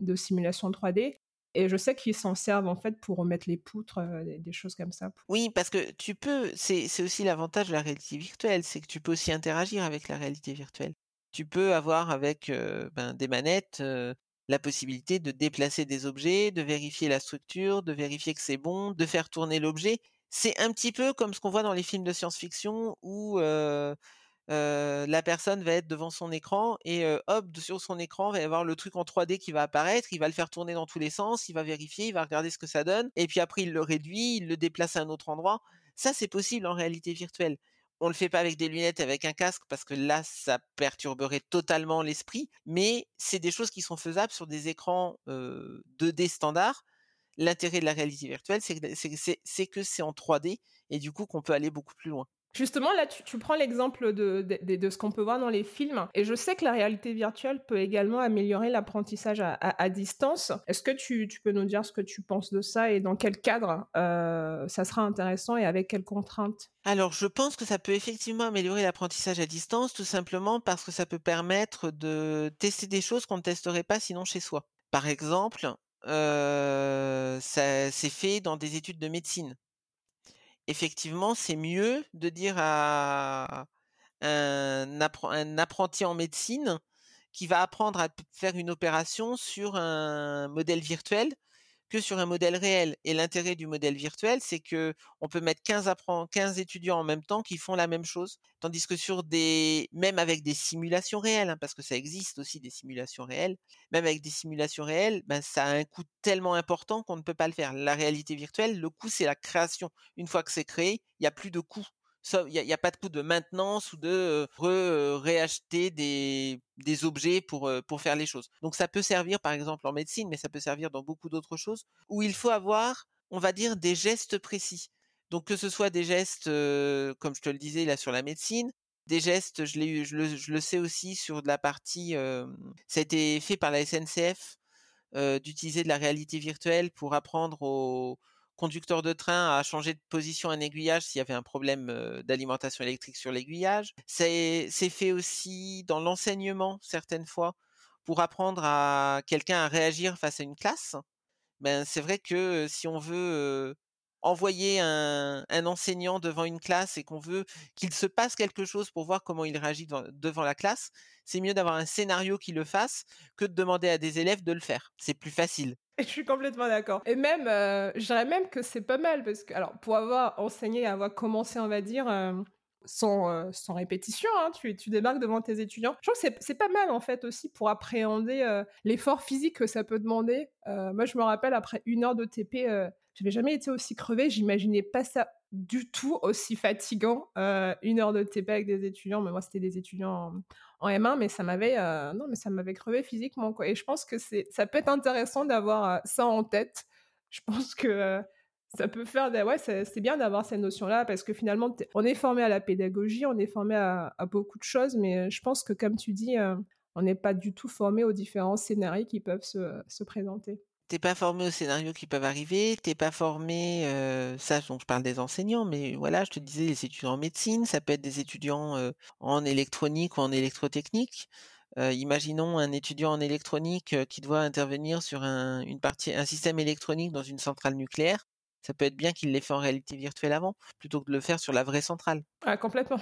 de 0.00 0.14
simulation 0.16 0.70
3D. 0.70 1.16
Et 1.54 1.68
je 1.68 1.76
sais 1.76 1.94
qu'ils 1.94 2.14
s'en 2.14 2.34
servent 2.34 2.68
en 2.68 2.76
fait 2.76 2.98
pour 3.00 3.18
remettre 3.18 3.48
les 3.48 3.56
poutres, 3.56 4.00
des, 4.24 4.52
choses 4.52 4.74
comme 4.74 4.92
ça. 4.92 5.10
Oui, 5.28 5.50
parce 5.50 5.70
que 5.70 5.90
tu 5.92 6.14
peux, 6.14 6.50
c'est 6.54 7.02
aussi 7.02 7.24
l'avantage 7.24 7.68
de 7.68 7.72
la 7.72 7.82
réalité 7.82 8.16
virtuelle, 8.16 8.62
c'est 8.62 8.80
que 8.80 8.86
tu 8.86 9.00
peux 9.00 9.12
aussi 9.12 9.32
interagir 9.32 9.82
avec 9.82 10.08
la 10.08 10.16
réalité 10.16 10.52
virtuelle. 10.52 10.94
Tu 11.32 11.44
peux 11.44 11.74
avoir 11.74 12.10
avec 12.10 12.52
ben, 12.94 13.14
des 13.14 13.28
manettes 13.28 13.82
la 14.48 14.58
possibilité 14.58 15.18
de 15.18 15.30
déplacer 15.30 15.84
des 15.84 16.06
objets, 16.06 16.50
de 16.50 16.62
vérifier 16.62 17.08
la 17.08 17.20
structure, 17.20 17.82
de 17.82 17.92
vérifier 17.92 18.34
que 18.34 18.40
c'est 18.40 18.56
bon, 18.56 18.90
de 18.90 19.06
faire 19.06 19.30
tourner 19.30 19.60
l'objet. 19.60 19.98
C'est 20.28 20.58
un 20.60 20.72
petit 20.72 20.92
peu 20.92 21.12
comme 21.12 21.34
ce 21.34 21.40
qu'on 21.40 21.50
voit 21.50 21.62
dans 21.62 21.72
les 21.72 21.82
films 21.82 22.04
de 22.04 22.12
science-fiction 22.12 22.96
où 23.02 23.40
la 24.50 25.22
personne 25.22 25.62
va 25.62 25.74
être 25.74 25.86
devant 25.86 26.10
son 26.10 26.32
écran 26.32 26.76
et 26.84 27.06
hop, 27.28 27.46
sur 27.56 27.80
son 27.80 27.98
écran, 27.98 28.32
va 28.32 28.40
y 28.40 28.42
avoir 28.42 28.64
le 28.64 28.74
truc 28.76 28.96
en 28.96 29.04
3D 29.04 29.38
qui 29.38 29.52
va 29.52 29.62
apparaître, 29.62 30.12
il 30.12 30.18
va 30.18 30.26
le 30.26 30.34
faire 30.34 30.50
tourner 30.50 30.74
dans 30.74 30.86
tous 30.86 30.98
les 30.98 31.10
sens, 31.10 31.48
il 31.48 31.52
va 31.52 31.62
vérifier, 31.62 32.08
il 32.08 32.12
va 32.12 32.24
regarder 32.24 32.50
ce 32.50 32.58
que 32.58 32.66
ça 32.66 32.84
donne, 32.84 33.10
et 33.16 33.26
puis 33.26 33.40
après 33.40 33.62
il 33.62 33.72
le 33.72 33.80
réduit, 33.80 34.38
il 34.38 34.48
le 34.48 34.56
déplace 34.56 34.96
à 34.96 35.00
un 35.00 35.08
autre 35.08 35.28
endroit. 35.28 35.62
Ça, 35.94 36.12
c'est 36.12 36.28
possible 36.28 36.66
en 36.66 36.74
réalité 36.74 37.12
virtuelle. 37.12 37.58
On 38.00 38.08
le 38.08 38.14
fait 38.14 38.30
pas 38.30 38.40
avec 38.40 38.56
des 38.56 38.68
lunettes, 38.68 39.00
avec 39.00 39.24
un 39.26 39.34
casque, 39.34 39.62
parce 39.68 39.84
que 39.84 39.94
là, 39.94 40.22
ça 40.24 40.58
perturberait 40.76 41.42
totalement 41.50 42.02
l'esprit, 42.02 42.48
mais 42.64 43.06
c'est 43.18 43.38
des 43.38 43.50
choses 43.50 43.70
qui 43.70 43.82
sont 43.82 43.98
faisables 43.98 44.32
sur 44.32 44.46
des 44.46 44.68
écrans 44.68 45.18
2D 45.28 46.28
standards. 46.28 46.82
L'intérêt 47.36 47.80
de 47.80 47.84
la 47.84 47.92
réalité 47.92 48.26
virtuelle, 48.26 48.60
c'est 48.62 49.66
que 49.66 49.82
c'est 49.82 50.02
en 50.02 50.12
3D 50.12 50.58
et 50.88 50.98
du 50.98 51.12
coup 51.12 51.26
qu'on 51.26 51.42
peut 51.42 51.52
aller 51.52 51.70
beaucoup 51.70 51.94
plus 51.94 52.10
loin. 52.10 52.26
Justement, 52.52 52.92
là, 52.92 53.06
tu, 53.06 53.38
prends 53.38 53.54
l'exemple 53.54 54.12
de, 54.12 54.90
ce 54.90 54.98
qu'on 54.98 55.12
peut 55.12 55.22
voir 55.22 55.38
dans 55.38 55.48
les 55.48 55.62
films. 55.62 56.08
Et 56.14 56.24
je 56.24 56.34
sais 56.34 56.56
que 56.56 56.64
la 56.64 56.72
réalité 56.72 57.12
virtuelle 57.12 57.64
peut 57.66 57.78
également 57.78 58.18
améliorer 58.18 58.70
l'apprentissage 58.70 59.40
à, 59.40 59.88
distance. 59.88 60.52
Est-ce 60.66 60.82
que 60.82 60.90
tu, 60.90 61.28
peux 61.44 61.52
nous 61.52 61.64
dire 61.64 61.84
ce 61.84 61.92
que 61.92 62.00
tu 62.00 62.22
penses 62.22 62.52
de 62.52 62.60
ça 62.60 62.90
et 62.90 63.00
dans 63.00 63.14
quel 63.14 63.40
cadre 63.40 63.86
euh, 63.96 64.66
ça 64.68 64.84
sera 64.84 65.02
intéressant 65.02 65.56
et 65.56 65.64
avec 65.64 65.88
quelles 65.88 66.04
contraintes? 66.04 66.70
Alors, 66.84 67.12
je 67.12 67.26
pense 67.26 67.56
que 67.56 67.64
ça 67.64 67.78
peut 67.78 67.92
effectivement 67.92 68.44
améliorer 68.44 68.82
l'apprentissage 68.82 69.38
à 69.38 69.46
distance, 69.46 69.92
tout 69.92 70.04
simplement 70.04 70.60
parce 70.60 70.84
que 70.84 70.90
ça 70.90 71.06
peut 71.06 71.18
permettre 71.18 71.90
de 71.90 72.50
tester 72.58 72.86
des 72.86 73.00
choses 73.00 73.26
qu'on 73.26 73.36
ne 73.36 73.42
testerait 73.42 73.84
pas 73.84 74.00
sinon 74.00 74.24
chez 74.24 74.40
soi. 74.40 74.66
Par 74.90 75.06
exemple, 75.06 75.72
euh, 76.06 77.38
ça 77.40 77.90
c'est 77.90 78.10
fait 78.10 78.40
dans 78.40 78.56
des 78.56 78.76
études 78.76 78.98
de 78.98 79.08
médecine 79.08 79.56
effectivement, 80.70 81.34
c'est 81.34 81.56
mieux 81.56 82.04
de 82.14 82.28
dire 82.28 82.54
à 82.58 83.66
un, 84.22 85.00
apprenti 85.58 86.04
en 86.04 86.14
médecine 86.14 86.78
qui 87.32 87.46
va 87.46 87.62
apprendre 87.62 88.00
à 88.00 88.08
faire 88.32 88.56
une 88.56 88.70
opération 88.70 89.36
sur 89.36 89.76
un 89.76 90.48
modèle 90.48 90.80
virtuel 90.80 91.34
que 91.90 92.00
sur 92.00 92.18
un 92.18 92.26
modèle 92.26 92.56
réel. 92.56 92.96
Et 93.04 93.12
l'intérêt 93.14 93.56
du 93.56 93.66
modèle 93.66 93.96
virtuel, 93.96 94.40
c'est 94.42 94.60
que 94.60 94.94
on 95.20 95.28
peut 95.28 95.40
mettre 95.40 95.62
15, 95.62 95.92
15 96.30 96.58
étudiants 96.58 96.98
en 96.98 97.04
même 97.04 97.22
temps 97.22 97.42
qui 97.42 97.58
font 97.58 97.74
la 97.74 97.86
même 97.86 98.04
chose. 98.04 98.38
Tandis 98.60 98.86
que 98.86 98.96
sur 98.96 99.22
des, 99.24 99.88
même 99.92 100.18
avec 100.18 100.42
des 100.42 100.54
simulations 100.54 101.18
réelles, 101.20 101.50
hein, 101.50 101.56
parce 101.60 101.74
que 101.74 101.82
ça 101.82 101.96
existe 101.96 102.38
aussi 102.38 102.60
des 102.60 102.70
simulations 102.70 103.24
réelles, 103.24 103.56
même 103.92 104.04
avec 104.06 104.22
des 104.22 104.30
simulations 104.30 104.84
réelles, 104.84 105.22
ben, 105.26 105.42
ça 105.42 105.64
a 105.64 105.74
un 105.74 105.84
coût 105.84 106.04
tellement 106.22 106.54
important 106.54 107.02
qu'on 107.02 107.16
ne 107.16 107.22
peut 107.22 107.34
pas 107.34 107.48
le 107.48 107.54
faire. 107.54 107.72
La 107.72 107.94
réalité 107.94 108.34
virtuelle, 108.36 108.80
le 108.80 108.90
coût, 108.90 109.08
c'est 109.08 109.24
la 109.26 109.34
création. 109.34 109.90
Une 110.16 110.26
fois 110.26 110.42
que 110.42 110.52
c'est 110.52 110.64
créé, 110.64 111.02
il 111.18 111.24
n'y 111.24 111.26
a 111.26 111.30
plus 111.32 111.50
de 111.50 111.60
coût 111.60 111.86
il 112.32 112.64
n'y 112.64 112.72
a, 112.72 112.78
pas 112.78 112.90
de 112.90 112.96
coût 112.96 113.08
de 113.08 113.22
maintenance 113.22 113.92
ou 113.92 113.96
de 113.96 114.48
réacheter 115.22 115.90
des, 115.90 116.60
des 116.78 117.04
objets 117.04 117.40
pour, 117.40 117.70
pour 117.86 118.00
faire 118.00 118.16
les 118.16 118.26
choses. 118.26 118.50
Donc 118.62 118.74
ça 118.74 118.88
peut 118.88 119.02
servir 119.02 119.40
par 119.40 119.52
exemple 119.52 119.86
en 119.86 119.92
médecine, 119.92 120.28
mais 120.28 120.36
ça 120.36 120.48
peut 120.48 120.60
servir 120.60 120.90
dans 120.90 121.02
beaucoup 121.02 121.28
d'autres 121.28 121.56
choses, 121.56 121.84
où 122.08 122.22
il 122.22 122.34
faut 122.34 122.50
avoir, 122.50 123.06
on 123.30 123.38
va 123.38 123.52
dire, 123.52 123.76
des 123.76 123.94
gestes 123.94 124.38
précis. 124.38 124.90
Donc 125.30 125.46
que 125.46 125.56
ce 125.56 125.70
soit 125.70 125.90
des 125.90 126.04
gestes, 126.04 126.44
comme 126.44 127.34
je 127.34 127.40
te 127.40 127.50
le 127.50 127.58
disais 127.58 127.84
là 127.84 127.96
sur 127.96 128.12
la 128.12 128.22
médecine, 128.22 128.70
des 129.06 129.20
gestes, 129.20 129.64
je 129.64 130.52
le 130.52 130.60
sais 130.60 130.78
aussi 130.78 131.16
sur 131.16 131.42
de 131.42 131.48
la 131.48 131.58
partie, 131.58 132.14
ça 132.86 133.00
a 133.00 133.02
été 133.02 133.40
fait 133.40 133.56
par 133.56 133.70
la 133.70 133.84
SNCF, 133.84 134.56
d'utiliser 135.14 135.82
de 135.82 135.88
la 135.88 135.96
réalité 135.96 136.38
virtuelle 136.38 136.90
pour 136.90 137.14
apprendre 137.14 137.62
aux, 137.62 138.18
conducteur 138.60 139.00
de 139.00 139.14
train 139.14 139.56
a 139.56 139.62
changé 139.62 139.94
de 139.94 140.00
position 140.10 140.50
un 140.50 140.60
aiguillage 140.60 141.04
s'il 141.04 141.18
y 141.18 141.22
avait 141.22 141.32
un 141.32 141.42
problème 141.42 142.22
d'alimentation 142.24 142.84
électrique 142.84 143.16
sur 143.16 143.32
l'aiguillage. 143.32 143.94
C'est 144.06 144.68
fait 144.68 145.12
aussi 145.12 145.82
dans 145.84 145.98
l'enseignement 145.98 146.78
certaines 146.82 147.26
fois 147.26 147.54
pour 148.04 148.20
apprendre 148.20 148.60
à 148.62 149.22
quelqu'un 149.26 149.64
à 149.64 149.68
réagir 149.68 150.18
face 150.18 150.40
à 150.40 150.42
une 150.42 150.56
classe. 150.56 150.94
Ben 151.60 151.86
c'est 151.86 152.02
vrai 152.02 152.18
que 152.18 152.66
si 152.68 152.86
on 152.86 152.98
veut 152.98 153.74
envoyer 154.22 154.80
un, 154.80 155.44
enseignant 155.64 156.20
devant 156.20 156.44
une 156.44 156.60
classe 156.60 156.98
et 156.98 157.04
qu'on 157.04 157.18
veut 157.18 157.46
qu'il 157.76 157.94
se 157.94 158.04
passe 158.04 158.36
quelque 158.36 158.66
chose 158.66 158.90
pour 158.90 159.06
voir 159.06 159.22
comment 159.22 159.46
il 159.46 159.56
réagit 159.56 159.86
devant 160.12 160.42
la 160.42 160.54
classe, 160.54 160.90
c'est 161.24 161.40
mieux 161.40 161.54
d'avoir 161.54 161.76
un 161.76 161.86
scénario 161.86 162.36
qui 162.36 162.52
le 162.52 162.64
fasse 162.64 163.04
que 163.36 163.46
de 163.46 163.54
demander 163.54 163.88
à 163.88 163.96
des 163.96 164.18
élèves 164.18 164.42
de 164.42 164.52
le 164.52 164.60
faire. 164.60 164.92
C'est 164.98 165.14
plus 165.14 165.30
facile. 165.30 165.76
Je 166.04 166.08
suis 166.08 166.24
complètement 166.24 166.68
d'accord. 166.68 167.02
Et 167.06 167.14
même, 167.14 167.46
euh, 167.46 167.92
je 167.94 168.06
dirais 168.06 168.24
même 168.24 168.48
que 168.48 168.62
c'est 168.62 168.80
pas 168.80 168.98
mal 168.98 169.22
parce 169.22 169.44
que, 169.44 169.54
alors, 169.54 169.72
pour 169.80 169.96
avoir 169.96 170.38
enseigné, 170.38 170.86
avoir 170.86 171.14
commencé, 171.14 171.60
on 171.60 171.68
va 171.68 171.80
dire, 171.80 172.08
euh, 172.08 172.32
sans, 172.84 173.30
euh, 173.30 173.50
sans, 173.52 173.74
répétition, 173.74 174.30
hein, 174.38 174.50
tu, 174.52 174.74
tu, 174.76 174.90
débarques 174.90 175.18
devant 175.18 175.42
tes 175.42 175.60
étudiants. 175.60 175.94
Je 176.00 176.10
trouve 176.10 176.30
que 176.30 176.36
c'est 176.40 176.54
pas 176.54 176.68
mal 176.68 176.90
en 176.90 177.00
fait 177.00 177.24
aussi 177.24 177.50
pour 177.50 177.68
appréhender 177.68 178.62
l'effort 178.84 179.22
physique 179.22 179.56
que 179.56 179.66
ça 179.66 179.84
peut 179.84 179.98
demander. 179.98 180.48
moi, 180.66 181.04
je 181.04 181.18
me 181.18 181.22
rappelle 181.22 181.52
après 181.52 181.82
une 181.84 182.04
heure 182.04 182.14
de 182.14 182.24
TP, 182.24 182.66
j'avais 183.14 183.30
jamais 183.30 183.54
été 183.54 183.70
aussi 183.70 183.94
crevée, 183.94 184.30
j'imaginais 184.30 184.82
pas 184.82 185.04
ça 185.04 185.28
du 185.52 185.90
tout 185.90 186.18
aussi 186.22 186.56
fatigant. 186.56 187.28
une 187.82 188.00
heure 188.00 188.14
de 188.14 188.22
TP 188.22 188.48
avec 188.48 188.66
des 188.66 188.86
étudiants, 188.86 189.20
mais 189.20 189.30
moi 189.30 189.42
c'était 189.42 189.60
des 189.60 189.76
étudiants 189.76 190.10
en 190.12 190.42
M1, 190.88 191.18
mais 191.18 191.28
ça 191.28 191.42
m'avait 191.42 191.76
euh, 191.78 192.12
non, 192.12 192.26
mais 192.28 192.36
ça 192.36 192.50
m'avait 192.50 192.74
crevé 192.74 193.02
physiquement. 193.02 193.54
Et 193.62 193.74
je 193.74 193.84
pense 193.84 194.04
que 194.04 194.18
c'est 194.18 194.46
ça 194.50 194.66
peut 194.66 194.78
être 194.78 194.88
intéressant 194.88 195.44
d'avoir 195.44 195.84
euh, 195.84 195.98
ça 196.04 196.26
en 196.26 196.44
tête. 196.44 196.84
Je 197.30 197.40
pense 197.46 197.74
que 197.74 197.88
euh, 197.88 198.22
ça 198.76 198.88
peut 198.88 199.04
faire 199.04 199.30
des... 199.30 199.42
ouais, 199.42 199.58
c'est 199.58 200.00
bien 200.00 200.16
d'avoir 200.16 200.44
cette 200.44 200.60
notion 200.60 200.86
là 200.86 201.04
parce 201.04 201.22
que 201.22 201.32
finalement 201.32 201.76
on 201.94 202.04
est 202.04 202.14
formé 202.14 202.42
à 202.42 202.48
la 202.48 202.60
pédagogie, 202.60 203.26
on 203.26 203.38
est 203.38 203.46
formé 203.46 203.74
à, 203.74 204.14
beaucoup 204.30 204.58
de 204.58 204.64
choses, 204.64 204.96
mais 204.96 205.30
je 205.30 205.40
pense 205.42 205.62
que 205.62 205.72
comme 205.72 205.96
tu 205.96 206.12
dis, 206.12 206.36
on 206.94 207.02
n'est 207.02 207.16
pas 207.16 207.34
du 207.34 207.52
tout 207.52 207.68
formé 207.68 208.04
aux 208.04 208.12
différents 208.12 208.56
scénarios 208.56 209.06
qui 209.06 209.20
peuvent 209.20 209.42
se, 209.42 209.82
se 209.88 210.04
présenter 210.04 210.60
t'es 210.90 210.98
pas 210.98 211.14
formé 211.14 211.46
aux 211.46 211.50
scénarios 211.52 211.92
qui 211.92 212.08
peuvent 212.08 212.24
arriver, 212.24 212.76
t'es 212.82 212.96
pas 212.96 213.12
formé, 213.12 213.86
euh, 213.86 214.36
ça 214.38 214.60
donc 214.60 214.80
je 214.80 214.86
parle 214.86 215.04
des 215.04 215.20
enseignants, 215.20 215.64
mais 215.64 215.94
voilà, 215.94 216.24
je 216.24 216.30
te 216.30 216.40
disais 216.40 216.66
les 216.66 216.84
étudiants 216.84 217.12
en 217.12 217.16
médecine, 217.16 217.64
ça 217.64 217.80
peut 217.80 217.92
être 217.92 218.00
des 218.00 218.18
étudiants 218.18 218.76
euh, 218.76 218.90
en 219.20 219.44
électronique 219.44 220.18
ou 220.18 220.20
en 220.20 220.32
électrotechnique. 220.32 221.28
Euh, 221.78 221.92
imaginons 221.92 222.58
un 222.58 222.72
étudiant 222.72 223.12
en 223.12 223.20
électronique 223.20 223.94
qui 224.08 224.20
doit 224.20 224.40
intervenir 224.40 225.00
sur 225.00 225.22
un, 225.22 225.64
un 225.64 226.24
système 226.24 226.58
électronique 226.58 227.12
dans 227.12 227.22
une 227.22 227.38
centrale 227.38 227.74
nucléaire. 227.74 228.26
Ça 228.66 228.74
peut 228.74 228.86
être 228.86 228.96
bien 228.96 229.12
qu'il 229.12 229.30
l'ait 229.30 229.40
fait 229.40 229.54
en 229.54 229.58
réalité 229.58 229.96
virtuelle 229.96 230.32
avant, 230.32 230.56
plutôt 230.80 231.00
que 231.00 231.06
de 231.06 231.12
le 231.12 231.20
faire 231.20 231.38
sur 231.38 231.52
la 231.52 231.62
vraie 231.62 231.82
centrale. 231.82 232.24
Ah, 232.44 232.56
complètement. 232.56 232.98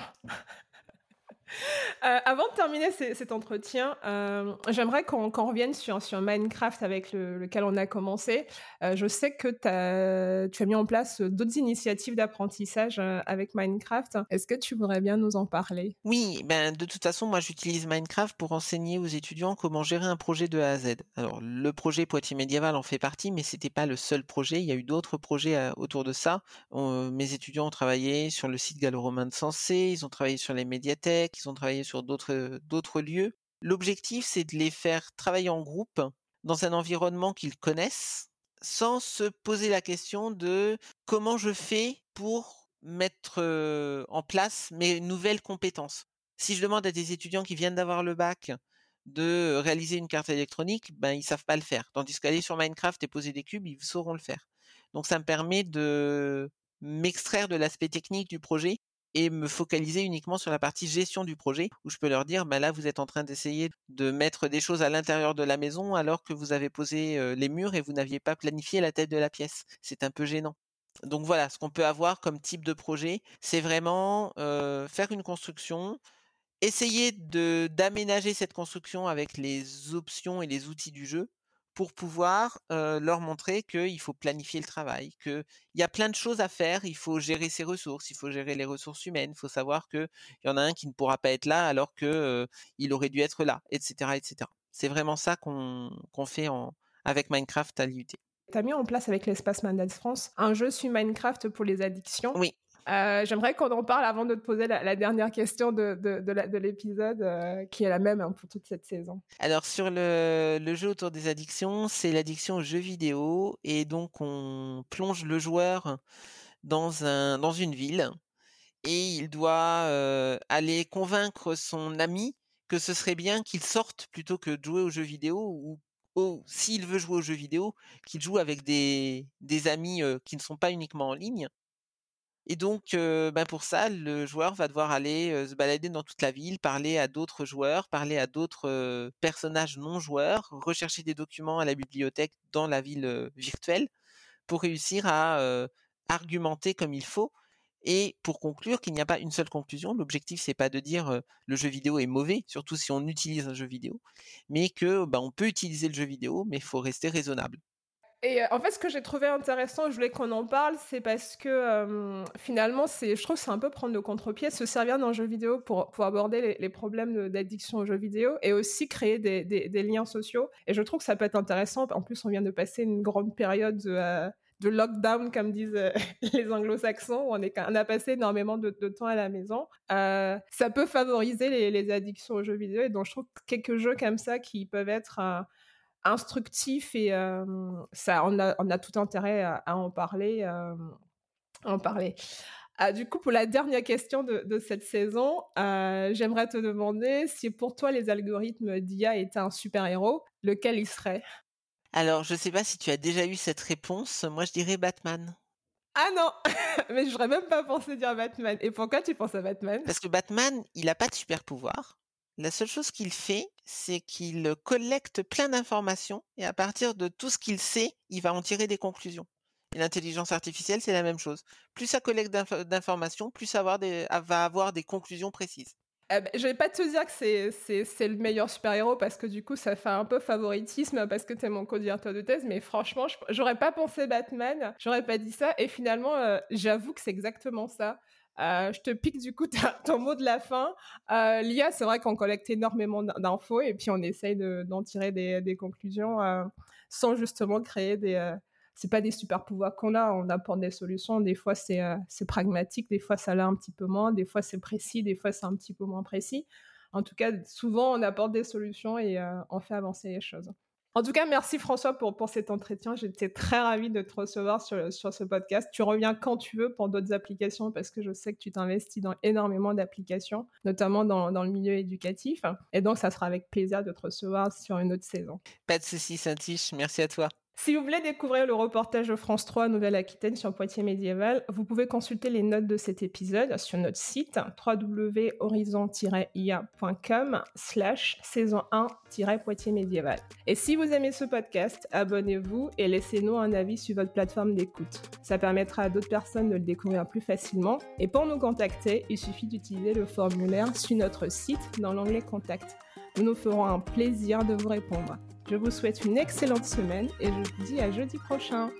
Euh, 2.04 2.18
avant 2.24 2.44
de 2.44 2.54
terminer 2.54 2.92
cet 2.92 3.32
entretien, 3.32 3.96
euh, 4.04 4.54
j'aimerais 4.68 5.02
qu'on 5.02 5.30
revienne 5.30 5.74
sur, 5.74 5.98
Minecraft 6.20 6.82
avec 6.84 7.12
lequel 7.12 7.64
on 7.64 7.76
a 7.76 7.86
commencé. 7.86 8.46
Euh, 8.84 8.94
je 8.94 9.08
sais 9.08 9.34
que 9.34 9.48
tu 9.48 10.62
as 10.62 10.66
mis 10.66 10.76
en 10.76 10.86
place 10.86 11.20
d'autres 11.20 11.56
initiatives 11.56 12.14
d'apprentissage 12.14 13.00
avec 13.26 13.54
Minecraft. 13.54 14.18
Est-ce 14.30 14.46
que 14.46 14.54
tu 14.54 14.76
voudrais 14.76 15.00
bien 15.00 15.16
nous 15.16 15.34
en 15.34 15.44
parler? 15.44 15.96
Oui, 16.04 16.42
ben, 16.44 16.72
de 16.72 16.84
toute 16.84 17.02
façon, 17.02 17.26
moi 17.26 17.40
j'utilise 17.40 17.86
Minecraft 17.88 18.36
pour 18.36 18.52
enseigner 18.52 18.98
aux 18.98 19.06
étudiants 19.06 19.56
comment 19.56 19.82
gérer 19.82 20.06
un 20.06 20.16
projet 20.16 20.46
de 20.46 20.60
A 20.60 20.70
à 20.70 20.78
Z. 20.78 20.96
Alors, 21.16 21.40
le 21.42 21.72
projet 21.72 22.06
Poitiers 22.06 22.36
Médiéval 22.36 22.76
en 22.76 22.82
fait 22.84 23.00
partie, 23.00 23.32
mais 23.32 23.42
c'était 23.42 23.70
pas 23.70 23.86
le 23.86 23.96
seul 23.96 24.22
projet. 24.22 24.60
Il 24.60 24.66
y 24.66 24.72
a 24.72 24.76
eu 24.76 24.84
d'autres 24.84 25.16
projets 25.16 25.70
autour 25.76 26.04
de 26.04 26.12
ça. 26.12 26.42
mes 26.72 27.34
étudiants 27.34 27.66
ont 27.66 27.70
travaillé 27.70 28.30
sur 28.30 28.46
le 28.46 28.56
site 28.56 28.78
gallo-romain 28.78 29.26
de 29.26 29.34
Sensé, 29.34 29.90
ils 29.92 30.06
ont 30.06 30.08
travaillé 30.08 30.36
sur 30.36 30.54
les 30.54 30.64
médiathèques, 30.64 31.37
ils 31.38 31.48
ont 31.48 31.54
travaillé 31.54 31.84
sur 31.84 32.02
d'autres 32.02 32.60
d'autres 32.64 33.00
lieux. 33.00 33.36
L'objectif, 33.60 34.24
c'est 34.26 34.44
de 34.44 34.56
les 34.56 34.70
faire 34.70 35.10
travailler 35.16 35.48
en 35.48 35.62
groupe 35.62 36.00
dans 36.44 36.64
un 36.64 36.72
environnement 36.72 37.32
qu'ils 37.32 37.56
connaissent, 37.56 38.28
sans 38.62 39.00
se 39.00 39.24
poser 39.24 39.68
la 39.68 39.80
question 39.80 40.30
de 40.30 40.78
comment 41.06 41.36
je 41.38 41.52
fais 41.52 41.98
pour 42.14 42.70
mettre 42.82 43.40
en 44.08 44.22
place 44.22 44.70
mes 44.70 45.00
nouvelles 45.00 45.42
compétences. 45.42 46.04
Si 46.36 46.54
je 46.54 46.62
demande 46.62 46.86
à 46.86 46.92
des 46.92 47.12
étudiants 47.12 47.42
qui 47.42 47.56
viennent 47.56 47.74
d'avoir 47.74 48.02
le 48.02 48.14
bac 48.14 48.52
de 49.06 49.60
réaliser 49.64 49.96
une 49.96 50.06
carte 50.06 50.28
électronique, 50.28 50.92
ben 50.98 51.12
ils 51.12 51.22
savent 51.22 51.44
pas 51.44 51.56
le 51.56 51.62
faire. 51.62 51.90
Tandis 51.92 52.20
qu'aller 52.20 52.42
sur 52.42 52.56
Minecraft 52.56 53.02
et 53.02 53.08
poser 53.08 53.32
des 53.32 53.42
cubes, 53.42 53.66
ils 53.66 53.82
sauront 53.82 54.12
le 54.12 54.20
faire. 54.20 54.46
Donc 54.94 55.06
ça 55.06 55.18
me 55.18 55.24
permet 55.24 55.64
de 55.64 56.50
m'extraire 56.80 57.48
de 57.48 57.56
l'aspect 57.56 57.88
technique 57.88 58.28
du 58.28 58.38
projet 58.38 58.78
et 59.18 59.30
me 59.30 59.48
focaliser 59.48 60.02
uniquement 60.02 60.38
sur 60.38 60.50
la 60.52 60.60
partie 60.60 60.86
gestion 60.86 61.24
du 61.24 61.34
projet 61.34 61.70
où 61.84 61.90
je 61.90 61.98
peux 61.98 62.08
leur 62.08 62.24
dire 62.24 62.46
bah 62.46 62.60
là 62.60 62.70
vous 62.70 62.86
êtes 62.86 63.00
en 63.00 63.06
train 63.06 63.24
d'essayer 63.24 63.70
de 63.88 64.12
mettre 64.12 64.46
des 64.46 64.60
choses 64.60 64.82
à 64.82 64.90
l'intérieur 64.90 65.34
de 65.34 65.42
la 65.42 65.56
maison 65.56 65.96
alors 65.96 66.22
que 66.22 66.32
vous 66.32 66.52
avez 66.52 66.70
posé 66.70 67.34
les 67.34 67.48
murs 67.48 67.74
et 67.74 67.80
vous 67.80 67.92
n'aviez 67.92 68.20
pas 68.20 68.36
planifié 68.36 68.80
la 68.80 68.92
tête 68.92 69.10
de 69.10 69.16
la 69.16 69.28
pièce. 69.30 69.64
C'est 69.82 70.04
un 70.04 70.10
peu 70.10 70.24
gênant. 70.24 70.54
Donc 71.02 71.24
voilà, 71.26 71.48
ce 71.50 71.58
qu'on 71.58 71.70
peut 71.70 71.84
avoir 71.86 72.20
comme 72.20 72.40
type 72.40 72.64
de 72.64 72.72
projet, 72.72 73.22
c'est 73.40 73.60
vraiment 73.60 74.32
faire 74.36 75.10
une 75.10 75.22
construction, 75.22 75.98
essayer 76.60 77.12
d'aménager 77.12 78.34
cette 78.34 78.52
construction 78.52 79.08
avec 79.08 79.36
les 79.36 79.94
options 79.94 80.42
et 80.42 80.46
les 80.46 80.68
outils 80.68 80.92
du 80.92 81.06
jeu 81.06 81.28
pour 81.78 81.92
pouvoir 81.92 82.58
leur 82.70 83.20
montrer 83.20 83.62
qu'il 83.62 84.00
faut 84.00 84.12
planifier 84.12 84.58
le 84.58 84.66
travail, 84.66 85.12
qu'il 85.22 85.44
y 85.76 85.84
a 85.84 85.86
plein 85.86 86.08
de 86.08 86.14
choses 86.16 86.40
à 86.40 86.48
faire, 86.48 86.84
il 86.84 86.96
faut 86.96 87.20
gérer 87.20 87.48
ses 87.48 87.62
ressources, 87.62 88.10
il 88.10 88.16
faut 88.16 88.32
gérer 88.32 88.56
les 88.56 88.64
ressources 88.64 89.06
humaines, 89.06 89.30
il 89.30 89.38
faut 89.38 89.46
savoir 89.46 89.88
qu'il 89.88 90.08
y 90.44 90.48
en 90.48 90.56
a 90.56 90.62
un 90.62 90.72
qui 90.72 90.88
ne 90.88 90.92
pourra 90.92 91.18
pas 91.18 91.30
être 91.30 91.46
là 91.46 91.68
alors 91.68 91.94
que 91.94 92.48
il 92.78 92.92
aurait 92.92 93.10
dû 93.10 93.20
être 93.20 93.44
là, 93.44 93.62
etc., 93.70 94.16
etc. 94.16 94.50
C'est 94.72 94.88
vraiment 94.88 95.14
ça 95.14 95.36
qu'on 95.36 96.26
fait 96.26 96.48
en, 96.48 96.74
avec 97.04 97.30
Minecraft 97.30 97.78
à 97.78 97.86
l'IUT. 97.86 98.06
Tu 98.50 98.58
as 98.58 98.62
mis 98.62 98.72
en 98.72 98.84
place 98.84 99.08
avec 99.08 99.26
l'espace 99.26 99.62
Mandats 99.62 99.88
France 99.88 100.32
un 100.36 100.54
jeu 100.54 100.72
sur 100.72 100.90
Minecraft 100.90 101.48
pour 101.48 101.64
les 101.64 101.80
addictions? 101.80 102.32
Oui. 102.34 102.56
Euh, 102.88 103.24
j'aimerais 103.26 103.54
qu'on 103.54 103.70
en 103.70 103.84
parle 103.84 104.04
avant 104.04 104.24
de 104.24 104.34
te 104.34 104.40
poser 104.40 104.66
la, 104.66 104.96
dernière 104.96 105.30
question 105.30 105.72
de, 105.72 105.94
de, 105.94 106.58
l'épisode, 106.58 107.20
euh, 107.20 107.66
qui 107.66 107.84
est 107.84 107.88
la 107.88 107.98
même 107.98 108.20
hein, 108.20 108.32
pour 108.32 108.48
toute 108.48 108.66
cette 108.66 108.86
saison. 108.86 109.20
Alors, 109.38 109.66
sur 109.66 109.90
le, 109.90 110.74
jeu 110.74 110.88
autour 110.88 111.10
des 111.10 111.28
addictions, 111.28 111.88
c'est 111.88 112.12
l'addiction 112.12 112.56
aux 112.56 112.62
jeux 112.62 112.78
vidéo. 112.78 113.58
Et 113.62 113.84
donc, 113.84 114.20
on 114.20 114.84
plonge 114.88 115.24
le 115.24 115.38
joueur 115.38 115.98
dans, 116.62 117.04
un, 117.04 117.38
dans 117.38 117.52
une 117.52 117.74
ville 117.74 118.10
et 118.84 119.16
il 119.16 119.28
doit 119.28 119.84
euh, 119.86 120.38
aller 120.48 120.84
convaincre 120.86 121.56
son 121.56 121.98
ami 121.98 122.36
que 122.68 122.78
ce 122.78 122.94
serait 122.94 123.14
bien 123.14 123.42
qu'il 123.42 123.62
sorte 123.62 124.06
plutôt 124.12 124.38
que 124.38 124.50
de 124.50 124.64
jouer 124.64 124.82
aux 124.82 124.90
jeux 124.90 125.02
vidéo 125.02 125.38
ou 125.38 125.78
s'il 126.46 126.84
veut 126.84 126.98
jouer 126.98 127.18
aux 127.18 127.22
jeux 127.22 127.34
vidéo, 127.34 127.76
qu'il 128.04 128.20
joue 128.20 128.38
avec 128.38 128.64
des, 128.64 129.28
des 129.40 129.68
amis 129.68 130.02
qui 130.24 130.34
ne 130.34 130.40
sont 130.40 130.56
pas 130.56 130.72
uniquement 130.72 131.10
en 131.10 131.14
ligne. 131.14 131.48
Et 132.48 132.56
donc, 132.56 132.92
ben 132.92 133.44
pour 133.46 133.62
ça, 133.62 133.88
le 133.90 134.24
joueur 134.26 134.54
va 134.54 134.68
devoir 134.68 134.90
aller 134.90 135.46
se 135.46 135.54
balader 135.54 135.90
dans 135.90 136.02
toute 136.02 136.22
la 136.22 136.30
ville, 136.32 136.58
parler 136.58 136.96
à 136.98 137.06
d'autres 137.06 137.44
joueurs, 137.44 137.88
parler 137.88 138.16
à 138.18 138.26
d'autres 138.26 139.10
personnages 139.20 139.76
non 139.76 140.00
joueurs, 140.00 140.48
rechercher 140.50 141.02
des 141.02 141.14
documents 141.14 141.58
à 141.58 141.64
la 141.66 141.74
bibliothèque 141.74 142.32
dans 142.52 142.66
la 142.66 142.80
ville 142.80 143.30
virtuelle 143.36 143.88
pour 144.46 144.62
réussir 144.62 145.06
à 145.06 145.68
argumenter 146.08 146.74
comme 146.74 146.94
il 146.94 147.04
faut 147.04 147.32
et 147.82 148.16
pour 148.22 148.40
conclure 148.40 148.80
qu'il 148.80 148.92
n'y 148.94 149.00
a 149.00 149.06
pas 149.06 149.18
une 149.18 149.30
seule 149.30 149.48
conclusion, 149.50 149.94
l'objectif 149.94 150.40
c'est 150.42 150.54
pas 150.54 150.68
de 150.68 150.80
dire 150.80 151.22
le 151.46 151.56
jeu 151.56 151.68
vidéo 151.68 151.98
est 151.98 152.06
mauvais, 152.06 152.44
surtout 152.46 152.76
si 152.76 152.92
on 152.92 153.06
utilise 153.06 153.48
un 153.48 153.54
jeu 153.54 153.66
vidéo, 153.66 154.00
mais 154.48 154.68
que 154.70 155.04
bah, 155.04 155.20
on 155.20 155.30
peut 155.30 155.46
utiliser 155.48 155.88
le 155.88 155.94
jeu 155.94 156.04
vidéo, 156.04 156.44
mais 156.48 156.56
il 156.58 156.62
faut 156.62 156.80
rester 156.80 157.08
raisonnable. 157.08 157.58
Et 158.24 158.40
en 158.50 158.58
fait, 158.58 158.72
ce 158.72 158.80
que 158.80 158.88
j'ai 158.88 159.00
trouvé 159.00 159.28
intéressant, 159.28 159.90
je 159.90 159.94
voulais 159.94 160.10
qu'on 160.10 160.32
en 160.32 160.44
parle, 160.44 160.74
c'est 160.88 161.00
parce 161.00 161.36
que 161.36 162.24
finalement, 162.36 162.88
c'est, 162.88 163.14
je 163.14 163.22
trouve, 163.22 163.36
c'est 163.36 163.50
un 163.50 163.60
peu 163.60 163.70
prendre 163.70 163.94
le 163.94 164.00
contre-pied, 164.00 164.50
se 164.50 164.66
servir 164.66 164.98
d'un 164.98 165.12
jeu 165.12 165.24
vidéo 165.24 165.60
pour, 165.60 165.92
pour 165.92 166.04
aborder 166.04 166.56
les, 166.58 166.68
problèmes 166.68 167.28
d'addiction 167.28 167.78
aux 167.78 167.86
jeux 167.86 167.96
vidéo 167.96 168.32
et 168.42 168.52
aussi 168.52 168.88
créer 168.88 169.20
des, 169.20 169.44
des, 169.44 169.82
liens 169.84 170.04
sociaux. 170.04 170.50
Et 170.66 170.74
je 170.74 170.82
trouve 170.82 170.98
que 170.98 171.04
ça 171.04 171.14
peut 171.14 171.26
être 171.26 171.36
intéressant. 171.36 171.86
En 171.92 172.02
plus, 172.02 172.24
on 172.24 172.28
vient 172.28 172.42
de 172.42 172.50
passer 172.50 172.82
une 172.82 173.02
grande 173.02 173.36
période 173.36 173.78
de, 173.78 174.30
de 174.60 174.68
lockdown, 174.68 175.30
comme 175.30 175.52
disent 175.52 175.76
euh, 175.76 175.90
les 176.32 176.50
anglo-saxons, 176.50 177.28
où 177.28 177.36
on, 177.36 177.74
a 177.74 177.84
passé 177.84 178.12
énormément 178.12 178.58
de, 178.58 178.70
temps 178.70 179.06
à 179.06 179.14
la 179.14 179.28
maison, 179.28 179.68
euh, 179.92 180.36
ça 180.50 180.70
peut 180.70 180.86
favoriser 180.86 181.70
les, 181.70 181.90
addictions 181.90 182.34
aux 182.34 182.42
jeux 182.42 182.56
vidéo. 182.56 182.82
Et 182.82 182.88
donc, 182.88 183.06
je 183.06 183.12
trouve 183.12 183.26
quelques 183.46 183.76
jeux 183.76 183.94
comme 183.96 184.18
ça 184.18 184.38
qui 184.38 184.66
peuvent 184.66 184.88
être 184.88 185.20
euh, 186.06 186.10
instructifs 186.10 186.94
et 186.94 187.10
ça, 187.92 188.24
on 188.24 188.38
a, 188.38 188.54
on 188.58 188.70
a, 188.70 188.78
tout 188.78 188.98
intérêt 188.98 189.42
à, 189.42 189.76
en 189.76 189.90
parler. 189.90 190.48
en 191.64 191.78
parler. 191.78 192.14
Ah, 192.80 192.92
du 192.92 193.08
coup, 193.08 193.18
pour 193.18 193.32
la 193.32 193.46
dernière 193.46 193.82
question 193.82 194.22
de, 194.22 194.44
de 194.46 194.58
cette 194.58 194.84
saison, 194.84 195.42
j'aimerais 195.56 196.46
te 196.46 196.56
demander 196.56 197.26
si 197.26 197.50
pour 197.50 197.74
toi 197.74 197.90
les 197.90 198.10
algorithmes 198.10 198.80
d'IA 198.80 199.16
étaient 199.16 199.40
un 199.40 199.50
super-héros, 199.50 200.24
lequel 200.42 200.78
il 200.78 200.86
serait 200.86 201.22
alors, 201.92 202.22
je 202.22 202.34
sais 202.34 202.50
pas 202.50 202.64
si 202.64 202.78
tu 202.78 202.90
as 202.90 202.96
déjà 202.96 203.24
eu 203.24 203.34
cette 203.34 203.60
réponse. 203.60 204.24
Moi, 204.24 204.44
je 204.44 204.52
dirais 204.52 204.76
Batman. 204.76 205.34
Ah 205.94 206.08
non, 206.14 206.30
mais 206.90 207.06
je 207.06 207.12
n'aurais 207.12 207.28
même 207.28 207.46
pas 207.48 207.64
pensé 207.64 207.96
dire 207.96 208.14
Batman. 208.14 208.56
Et 208.60 208.70
pourquoi 208.70 209.02
tu 209.02 209.14
penses 209.14 209.34
à 209.34 209.42
Batman? 209.42 209.82
Parce 209.84 209.98
que 209.98 210.08
Batman, 210.08 210.62
il 210.74 210.84
n'a 210.84 210.94
pas 210.94 211.08
de 211.08 211.14
super 211.14 211.42
pouvoir. 211.42 211.97
La 212.40 212.52
seule 212.52 212.68
chose 212.68 212.92
qu'il 212.92 213.12
fait, 213.12 213.48
c'est 213.64 214.00
qu'il 214.00 214.54
collecte 214.62 215.24
plein 215.24 215.48
d'informations 215.48 216.22
et 216.36 216.46
à 216.46 216.52
partir 216.52 216.94
de 216.94 217.08
tout 217.08 217.30
ce 217.30 217.38
qu'il 217.38 217.58
sait, 217.58 217.90
il 218.10 218.22
va 218.22 218.32
en 218.32 218.42
tirer 218.42 218.68
des 218.68 218.78
conclusions. 218.78 219.26
Et 219.74 219.78
l'intelligence 219.78 220.30
artificielle, 220.30 220.80
c'est 220.80 220.92
la 220.92 221.02
même 221.02 221.18
chose. 221.18 221.42
Plus 221.74 221.88
ça 221.88 222.00
collecte 222.00 222.32
d'informations, 222.32 223.32
plus 223.32 223.46
ça 223.46 223.64
va 223.64 224.44
avoir 224.44 224.72
des 224.72 224.84
conclusions 224.84 225.32
précises. 225.32 225.74
Je 226.10 226.20
ben, 226.20 226.30
je 226.32 226.42
vais 226.42 226.54
pas 226.54 226.70
te 226.70 226.80
dire 226.80 227.04
que 227.04 227.84
c'est 227.84 228.08
le 228.08 228.16
meilleur 228.16 228.48
super-héros 228.48 228.96
parce 228.96 229.18
que 229.18 229.26
du 229.26 229.44
coup 229.44 229.56
ça 229.56 229.76
fait 229.76 229.90
un 229.90 230.06
peu 230.06 230.20
favoritisme 230.20 231.06
parce 231.06 231.24
que 231.24 231.34
tu 231.34 231.44
es 231.44 231.48
mon 231.50 231.66
co-directeur 231.66 232.14
de 232.14 232.22
thèse, 232.22 232.44
mais 232.46 232.60
franchement, 232.60 233.06
j'aurais 233.28 233.58
pas 233.58 233.72
pensé 233.72 234.06
Batman, 234.06 234.74
j'aurais 234.78 235.04
pas 235.04 235.18
dit 235.18 235.32
ça, 235.32 235.54
et 235.58 235.68
finalement, 235.68 236.14
euh, 236.14 236.38
j'avoue 236.50 236.94
que 236.94 237.00
c'est 237.02 237.10
exactement 237.10 237.66
ça. 237.66 238.00
Euh, 238.38 238.72
je 238.72 238.80
te 238.80 238.90
pique 238.90 239.18
du 239.18 239.34
coup 239.34 239.46
ton 239.84 239.98
mot 239.98 240.14
de 240.14 240.24
la 240.24 240.38
fin. 240.38 240.74
Euh, 241.10 241.42
L'IA, 241.42 241.72
c'est 241.72 241.84
vrai 241.84 241.98
qu'on 241.98 242.16
collecte 242.16 242.48
énormément 242.50 243.02
d'infos 243.02 243.60
et 243.60 243.74
puis 243.74 243.90
on 243.90 244.00
essaye 244.02 244.36
d'en 244.36 244.82
tirer 244.82 245.12
des, 245.12 245.56
conclusions 245.56 246.18
sans 246.88 247.16
justement 247.16 247.60
créer 247.60 247.96
des, 247.96 248.36
c'est 248.78 248.88
pas 248.88 249.00
des 249.00 249.10
super 249.10 249.44
pouvoirs 249.44 249.74
qu'on 249.74 249.96
a, 249.96 250.12
on 250.12 250.28
apporte 250.28 250.60
des 250.60 250.70
solutions. 250.70 251.20
Des 251.20 251.34
fois, 251.34 251.54
euh, 251.70 251.96
c'est 252.06 252.24
pragmatique, 252.26 252.88
des 252.88 253.00
fois, 253.00 253.16
ça 253.16 253.34
l'est 253.34 253.42
un 253.42 253.56
petit 253.56 253.72
peu 253.72 253.86
moins, 253.86 254.12
des 254.12 254.24
fois, 254.24 254.40
c'est 254.40 254.60
précis, 254.60 255.02
des 255.02 255.16
fois, 255.16 255.32
c'est 255.32 255.46
un 255.46 255.56
petit 255.56 255.74
peu 255.74 255.84
moins 255.84 256.04
précis. 256.04 256.46
En 256.92 257.02
tout 257.02 257.16
cas, 257.16 257.32
souvent, 257.44 257.98
on 257.98 258.02
apporte 258.02 258.30
des 258.30 258.44
solutions 258.44 258.96
et 258.96 259.18
euh, 259.18 259.40
on 259.50 259.58
fait 259.58 259.74
avancer 259.74 260.10
les 260.10 260.20
choses. 260.20 260.52
En 260.94 261.02
tout 261.02 261.12
cas, 261.12 261.26
merci 261.26 261.58
François 261.58 261.96
pour, 261.96 262.28
cet 262.28 262.50
entretien. 262.50 262.96
J'étais 262.96 263.28
très 263.28 263.60
ravie 263.60 263.90
de 263.90 264.02
te 264.02 264.14
recevoir 264.14 264.60
sur, 264.60 264.90
ce 264.92 265.24
podcast. 265.24 265.68
Tu 265.72 265.82
reviens 265.82 266.14
quand 266.14 266.36
tu 266.36 266.56
veux 266.56 266.74
pour 266.74 266.88
d'autres 266.88 267.12
applications 267.12 267.70
parce 267.70 267.90
que 267.90 268.02
je 268.02 268.12
sais 268.12 268.32
que 268.32 268.38
tu 268.38 268.50
t'investis 268.50 269.02
dans 269.02 269.14
énormément 269.22 269.74
d'applications, 269.74 270.48
notamment 270.64 271.04
dans, 271.04 271.30
dans, 271.30 271.44
le 271.44 271.50
milieu 271.50 271.74
éducatif. 271.74 272.40
Et 272.72 272.80
donc, 272.80 272.98
ça 272.98 273.10
sera 273.10 273.26
avec 273.26 273.48
plaisir 273.50 273.84
de 273.84 273.92
te 273.92 274.00
recevoir 274.00 274.52
sur 274.52 274.78
une 274.78 274.92
autre 274.92 275.04
saison. 275.04 275.40
Pas 275.66 275.78
de 275.78 275.84
soucis, 275.84 276.16
Saint-Tiche. 276.16 276.72
Merci 276.72 277.02
à 277.02 277.08
toi. 277.08 277.28
Si 277.60 277.74
vous 277.74 277.82
voulez 277.82 278.00
découvrir 278.00 278.46
le 278.46 278.54
reportage 278.54 279.12
France 279.16 279.44
3 279.44 279.66
Nouvelle-Aquitaine 279.66 280.36
sur 280.36 280.54
Poitiers 280.54 280.84
médiéval, 280.84 281.44
vous 281.48 281.64
pouvez 281.64 281.88
consulter 281.88 282.30
les 282.30 282.44
notes 282.44 282.68
de 282.68 282.76
cet 282.76 283.02
épisode 283.02 283.58
sur 283.58 283.78
notre 283.78 283.96
site 283.96 284.38
www.horizon-ia.com 284.64 287.42
slash 287.56 288.20
saison 288.22 288.62
1-Poitiers 288.70 289.72
médiéval. 289.72 290.20
Et 290.46 290.54
si 290.54 290.76
vous 290.76 290.84
aimez 290.84 291.10
ce 291.10 291.24
podcast, 291.24 291.88
abonnez-vous 291.90 292.70
et 292.78 292.86
laissez-nous 292.86 293.36
un 293.36 293.52
avis 293.52 293.76
sur 293.76 293.96
votre 293.96 294.12
plateforme 294.12 294.54
d'écoute. 294.54 295.02
Ça 295.22 295.36
permettra 295.36 295.82
à 295.82 295.88
d'autres 295.88 296.08
personnes 296.08 296.50
de 296.50 296.54
le 296.54 296.60
découvrir 296.60 297.08
plus 297.08 297.20
facilement. 297.20 297.78
Et 297.98 298.06
pour 298.06 298.24
nous 298.24 298.38
contacter, 298.38 299.04
il 299.10 299.18
suffit 299.18 299.48
d'utiliser 299.48 299.94
le 299.94 300.06
formulaire 300.06 300.76
sur 300.76 300.96
notre 300.96 301.28
site 301.28 301.80
dans 301.80 301.92
l'onglet 301.92 302.22
Contact. 302.22 302.76
Nous 303.16 303.24
nous 303.24 303.34
ferons 303.34 303.64
un 303.64 303.80
plaisir 303.80 304.44
de 304.44 304.54
vous 304.54 304.68
répondre. 304.68 305.18
Je 305.50 305.56
vous 305.56 305.70
souhaite 305.70 306.04
une 306.04 306.18
excellente 306.18 306.66
semaine 306.66 307.08
et 307.20 307.28
je 307.28 307.32
vous 307.32 307.64
dis 307.64 307.80
à 307.80 307.90
jeudi 307.90 308.18
prochain. 308.18 308.70